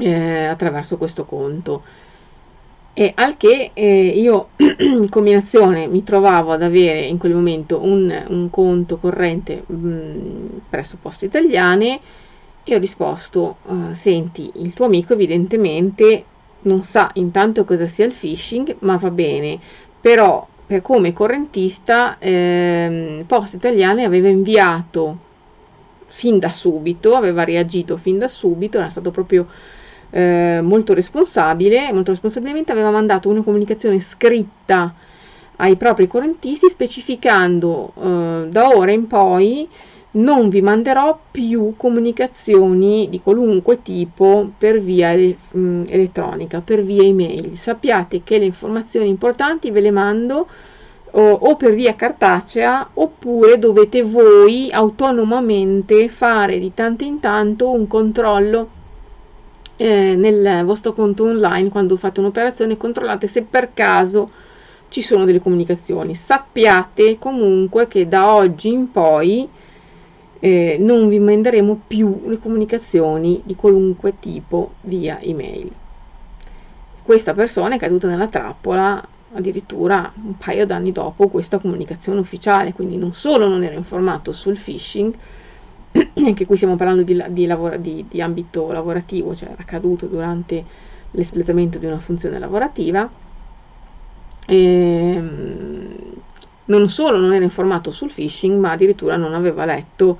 eh, 0.00 0.46
attraverso 0.46 0.96
questo 0.96 1.24
conto. 1.24 1.84
E 2.94 3.12
al 3.14 3.36
che 3.36 3.70
eh, 3.74 4.06
io 4.08 4.48
in 4.58 5.08
combinazione 5.08 5.86
mi 5.86 6.02
trovavo 6.02 6.50
ad 6.50 6.64
avere 6.64 7.02
in 7.02 7.18
quel 7.18 7.32
momento 7.32 7.78
un, 7.80 8.24
un 8.26 8.50
conto 8.50 8.96
corrente 8.96 9.62
mh, 9.64 9.76
mm, 9.76 10.46
presso 10.68 10.98
Poste 11.00 11.26
Italiane 11.26 12.24
e 12.68 12.74
ho 12.74 12.78
risposto, 12.78 13.56
uh, 13.62 13.94
senti, 13.94 14.50
il 14.56 14.72
tuo 14.72 14.86
amico 14.86 15.12
evidentemente 15.12 16.24
non 16.62 16.82
sa 16.82 17.10
intanto 17.14 17.64
cosa 17.64 17.86
sia 17.86 18.06
il 18.06 18.12
phishing, 18.12 18.76
ma 18.80 18.96
va 18.96 19.10
bene, 19.10 19.58
però 20.00 20.44
per 20.66 20.82
come 20.82 21.12
correntista 21.12 22.18
eh, 22.18 23.22
Poste 23.24 23.56
Italiane 23.56 24.04
aveva 24.04 24.26
inviato 24.28 25.16
fin 26.08 26.40
da 26.40 26.50
subito, 26.50 27.14
aveva 27.14 27.44
reagito 27.44 27.96
fin 27.96 28.18
da 28.18 28.26
subito, 28.26 28.78
era 28.78 28.88
stato 28.88 29.12
proprio 29.12 29.46
eh, 30.10 30.58
molto 30.60 30.92
responsabile, 30.92 31.92
molto 31.92 32.10
responsabilmente 32.10 32.72
aveva 32.72 32.90
mandato 32.90 33.28
una 33.28 33.42
comunicazione 33.42 34.00
scritta 34.00 34.92
ai 35.56 35.76
propri 35.76 36.08
correntisti 36.08 36.68
specificando 36.68 37.92
eh, 37.96 38.46
da 38.48 38.68
ora 38.68 38.90
in 38.90 39.06
poi 39.06 39.68
non 40.16 40.48
vi 40.48 40.60
manderò 40.60 41.18
più 41.30 41.74
comunicazioni 41.76 43.08
di 43.10 43.20
qualunque 43.20 43.82
tipo 43.82 44.50
per 44.56 44.80
via 44.80 45.12
mh, 45.12 45.84
elettronica, 45.88 46.60
per 46.60 46.82
via 46.82 47.02
email. 47.02 47.56
Sappiate 47.56 48.22
che 48.24 48.38
le 48.38 48.46
informazioni 48.46 49.08
importanti 49.08 49.70
ve 49.70 49.80
le 49.80 49.90
mando 49.90 50.46
o, 51.12 51.32
o 51.32 51.56
per 51.56 51.74
via 51.74 51.94
cartacea 51.94 52.90
oppure 52.94 53.58
dovete 53.58 54.02
voi 54.02 54.70
autonomamente 54.70 56.08
fare 56.08 56.58
di 56.58 56.72
tanto 56.74 57.04
in 57.04 57.20
tanto 57.20 57.70
un 57.70 57.86
controllo 57.86 58.68
eh, 59.76 60.14
nel 60.14 60.64
vostro 60.64 60.92
conto 60.92 61.24
online 61.24 61.68
quando 61.68 61.96
fate 61.96 62.20
un'operazione 62.20 62.76
controllate 62.76 63.26
se 63.26 63.42
per 63.42 63.70
caso 63.74 64.30
ci 64.88 65.02
sono 65.02 65.24
delle 65.24 65.40
comunicazioni 65.40 66.14
sappiate 66.14 67.18
comunque 67.18 67.86
che 67.86 68.08
da 68.08 68.32
oggi 68.32 68.68
in 68.68 68.90
poi 68.90 69.48
eh, 70.40 70.76
non 70.78 71.08
vi 71.08 71.18
manderemo 71.18 71.80
più 71.86 72.22
le 72.26 72.38
comunicazioni 72.38 73.40
di 73.44 73.54
qualunque 73.54 74.18
tipo 74.18 74.72
via 74.82 75.20
email 75.20 75.70
questa 77.02 77.32
persona 77.32 77.76
è 77.76 77.78
caduta 77.78 78.08
nella 78.08 78.26
trappola 78.26 79.04
addirittura 79.32 80.12
un 80.24 80.36
paio 80.36 80.66
d'anni 80.66 80.92
dopo 80.92 81.28
questa 81.28 81.58
comunicazione 81.58 82.20
ufficiale 82.20 82.72
quindi 82.72 82.96
non 82.96 83.12
solo 83.12 83.48
non 83.48 83.62
era 83.62 83.74
informato 83.74 84.32
sul 84.32 84.56
phishing 84.56 85.14
anche 86.26 86.46
qui 86.46 86.56
stiamo 86.56 86.76
parlando 86.76 87.02
di, 87.02 87.22
di, 87.28 87.46
lavora, 87.46 87.76
di, 87.76 88.04
di 88.08 88.20
ambito 88.20 88.70
lavorativo, 88.72 89.34
cioè 89.34 89.50
accaduto 89.56 90.06
durante 90.06 90.64
l'espletamento 91.12 91.78
di 91.78 91.86
una 91.86 91.98
funzione 91.98 92.38
lavorativa. 92.38 93.08
Ehm, 94.46 95.86
non 96.66 96.88
solo 96.88 97.18
non 97.18 97.32
era 97.32 97.44
informato 97.44 97.90
sul 97.90 98.10
phishing, 98.10 98.58
ma 98.58 98.72
addirittura 98.72 99.16
non 99.16 99.34
aveva 99.34 99.64
letto 99.64 100.18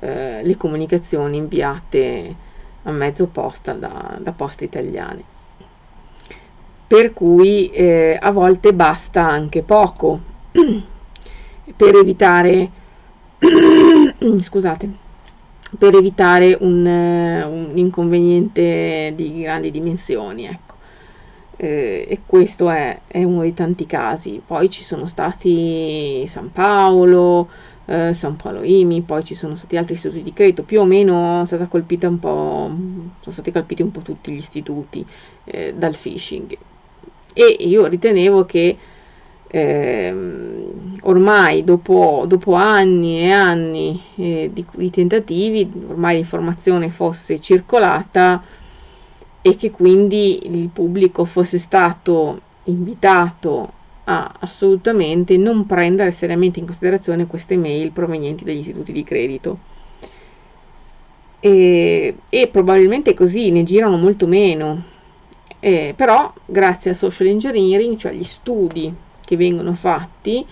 eh, 0.00 0.42
le 0.42 0.56
comunicazioni 0.56 1.36
inviate 1.36 2.34
a 2.82 2.90
mezzo 2.90 3.26
posta 3.26 3.72
da, 3.72 4.16
da 4.18 4.32
poste 4.32 4.64
italiane. 4.64 5.22
Per 6.86 7.12
cui 7.12 7.70
eh, 7.70 8.18
a 8.20 8.30
volte 8.30 8.74
basta 8.74 9.22
anche 9.22 9.62
poco 9.62 10.20
per 11.76 11.94
evitare 11.94 12.70
scusate 14.42 15.02
per 15.78 15.94
evitare 15.94 16.56
un, 16.60 16.84
uh, 16.84 17.50
un, 17.50 17.78
inconveniente 17.78 19.12
di 19.16 19.40
grandi 19.40 19.70
dimensioni. 19.70 20.44
Ecco. 20.44 20.71
Eh, 21.62 22.06
e 22.08 22.18
questo 22.26 22.68
è, 22.70 22.98
è, 23.06 23.22
uno 23.22 23.42
dei 23.42 23.54
tanti 23.54 23.86
casi. 23.86 24.42
Poi 24.44 24.68
ci 24.68 24.82
sono 24.82 25.06
stati 25.06 26.26
San 26.26 26.50
Paolo, 26.50 27.48
eh, 27.86 28.12
San 28.14 28.34
Paolo 28.34 28.64
Imi, 28.64 29.02
poi 29.02 29.22
ci 29.22 29.36
sono 29.36 29.54
stati 29.54 29.76
altri 29.76 29.94
istituti 29.94 30.24
di 30.24 30.32
credito, 30.32 30.64
più 30.64 30.80
o 30.80 30.84
meno 30.84 31.44
sono 31.46 31.46
stati 31.46 31.68
colpiti 31.68 32.04
un 32.04 32.18
po' 33.92 34.00
tutti 34.00 34.32
gli 34.32 34.36
istituti 34.38 35.06
eh, 35.44 35.72
dal 35.76 35.96
phishing. 35.96 36.58
E 37.32 37.44
io 37.60 37.86
ritenevo 37.86 38.44
che 38.44 38.76
ehm, 39.46 40.98
ormai 41.02 41.62
dopo, 41.62 42.24
dopo, 42.26 42.54
anni 42.54 43.20
e 43.20 43.30
anni 43.30 44.02
eh, 44.16 44.50
di, 44.52 44.66
di, 44.68 44.90
tentativi, 44.90 45.70
ormai 45.86 46.16
l'informazione 46.16 46.88
fosse 46.88 47.38
circolata 47.38 48.42
e 49.42 49.56
che 49.56 49.70
quindi 49.70 50.46
il 50.46 50.68
pubblico 50.68 51.24
fosse 51.24 51.58
stato 51.58 52.40
invitato 52.64 53.80
a 54.04 54.34
assolutamente 54.40 55.36
non 55.36 55.66
prendere 55.66 56.12
seriamente 56.12 56.60
in 56.60 56.66
considerazione 56.66 57.26
queste 57.26 57.56
mail 57.56 57.90
provenienti 57.90 58.44
dagli 58.44 58.58
istituti 58.58 58.92
di 58.92 59.04
credito. 59.04 59.58
E, 61.40 62.14
e 62.28 62.46
probabilmente 62.48 63.14
così 63.14 63.50
ne 63.50 63.64
girano 63.64 63.96
molto 63.96 64.26
meno. 64.26 64.90
Eh, 65.58 65.92
però 65.96 66.32
grazie 66.44 66.90
al 66.90 66.96
social 66.96 67.26
engineering, 67.26 67.96
cioè 67.96 68.12
gli 68.12 68.24
studi 68.24 68.92
che 69.24 69.36
vengono 69.36 69.74
fatti 69.74 70.44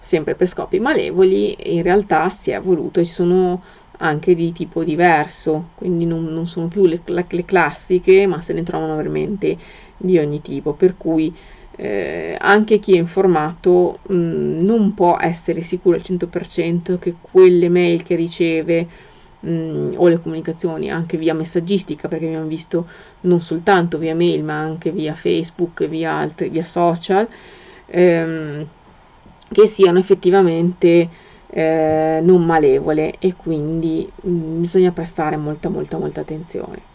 sempre 0.00 0.34
per 0.34 0.48
scopi 0.48 0.78
malevoli 0.78 1.56
in 1.74 1.82
realtà 1.82 2.30
si 2.30 2.50
è 2.50 2.60
voluto 2.60 3.00
e 3.00 3.06
sono 3.06 3.62
anche 3.98 4.34
di 4.34 4.52
tipo 4.52 4.82
diverso 4.82 5.68
quindi 5.74 6.06
non, 6.06 6.24
non 6.24 6.46
sono 6.46 6.68
più 6.68 6.86
le, 6.86 7.00
le, 7.04 7.44
classiche 7.44 8.26
ma 8.26 8.40
se 8.40 8.52
ne 8.52 8.62
trovano 8.62 8.96
veramente 8.96 9.56
di 9.96 10.18
ogni 10.18 10.40
tipo 10.40 10.72
per 10.72 10.96
cui 10.96 11.34
eh, 11.76 12.36
anche 12.38 12.78
chi 12.78 12.94
è 12.94 12.98
informato 12.98 13.98
mh, 14.06 14.14
non 14.64 14.94
può 14.94 15.16
essere 15.20 15.60
sicuro 15.62 15.96
al 15.96 16.02
100% 16.02 16.98
che 16.98 17.14
quelle 17.20 17.68
mail 17.68 18.02
che 18.02 18.14
riceve 18.16 18.86
mh, 19.40 19.94
o 19.96 20.08
le 20.08 20.20
comunicazioni 20.20 20.90
anche 20.90 21.16
via 21.16 21.34
messaggistica 21.34 22.08
perché 22.08 22.26
abbiamo 22.26 22.46
visto 22.46 22.86
non 23.22 23.40
soltanto 23.40 23.98
via 23.98 24.14
mail 24.14 24.42
ma 24.42 24.58
anche 24.58 24.90
via 24.90 25.14
Facebook 25.14 25.86
via 25.86 26.12
altri 26.12 26.48
via 26.48 26.64
social 26.64 27.28
ehm, 27.86 28.66
che 29.52 29.66
siano 29.66 29.98
effettivamente 29.98 31.08
eh, 31.46 32.20
non 32.22 32.44
malevole 32.44 33.18
e 33.18 33.34
quindi 33.34 34.10
mh, 34.22 34.30
mm, 34.30 34.60
bisogna 34.60 34.92
prestare 34.92 35.36
molta 35.36 35.68
molta 35.68 35.98
molta 35.98 36.20
attenzione 36.20 36.93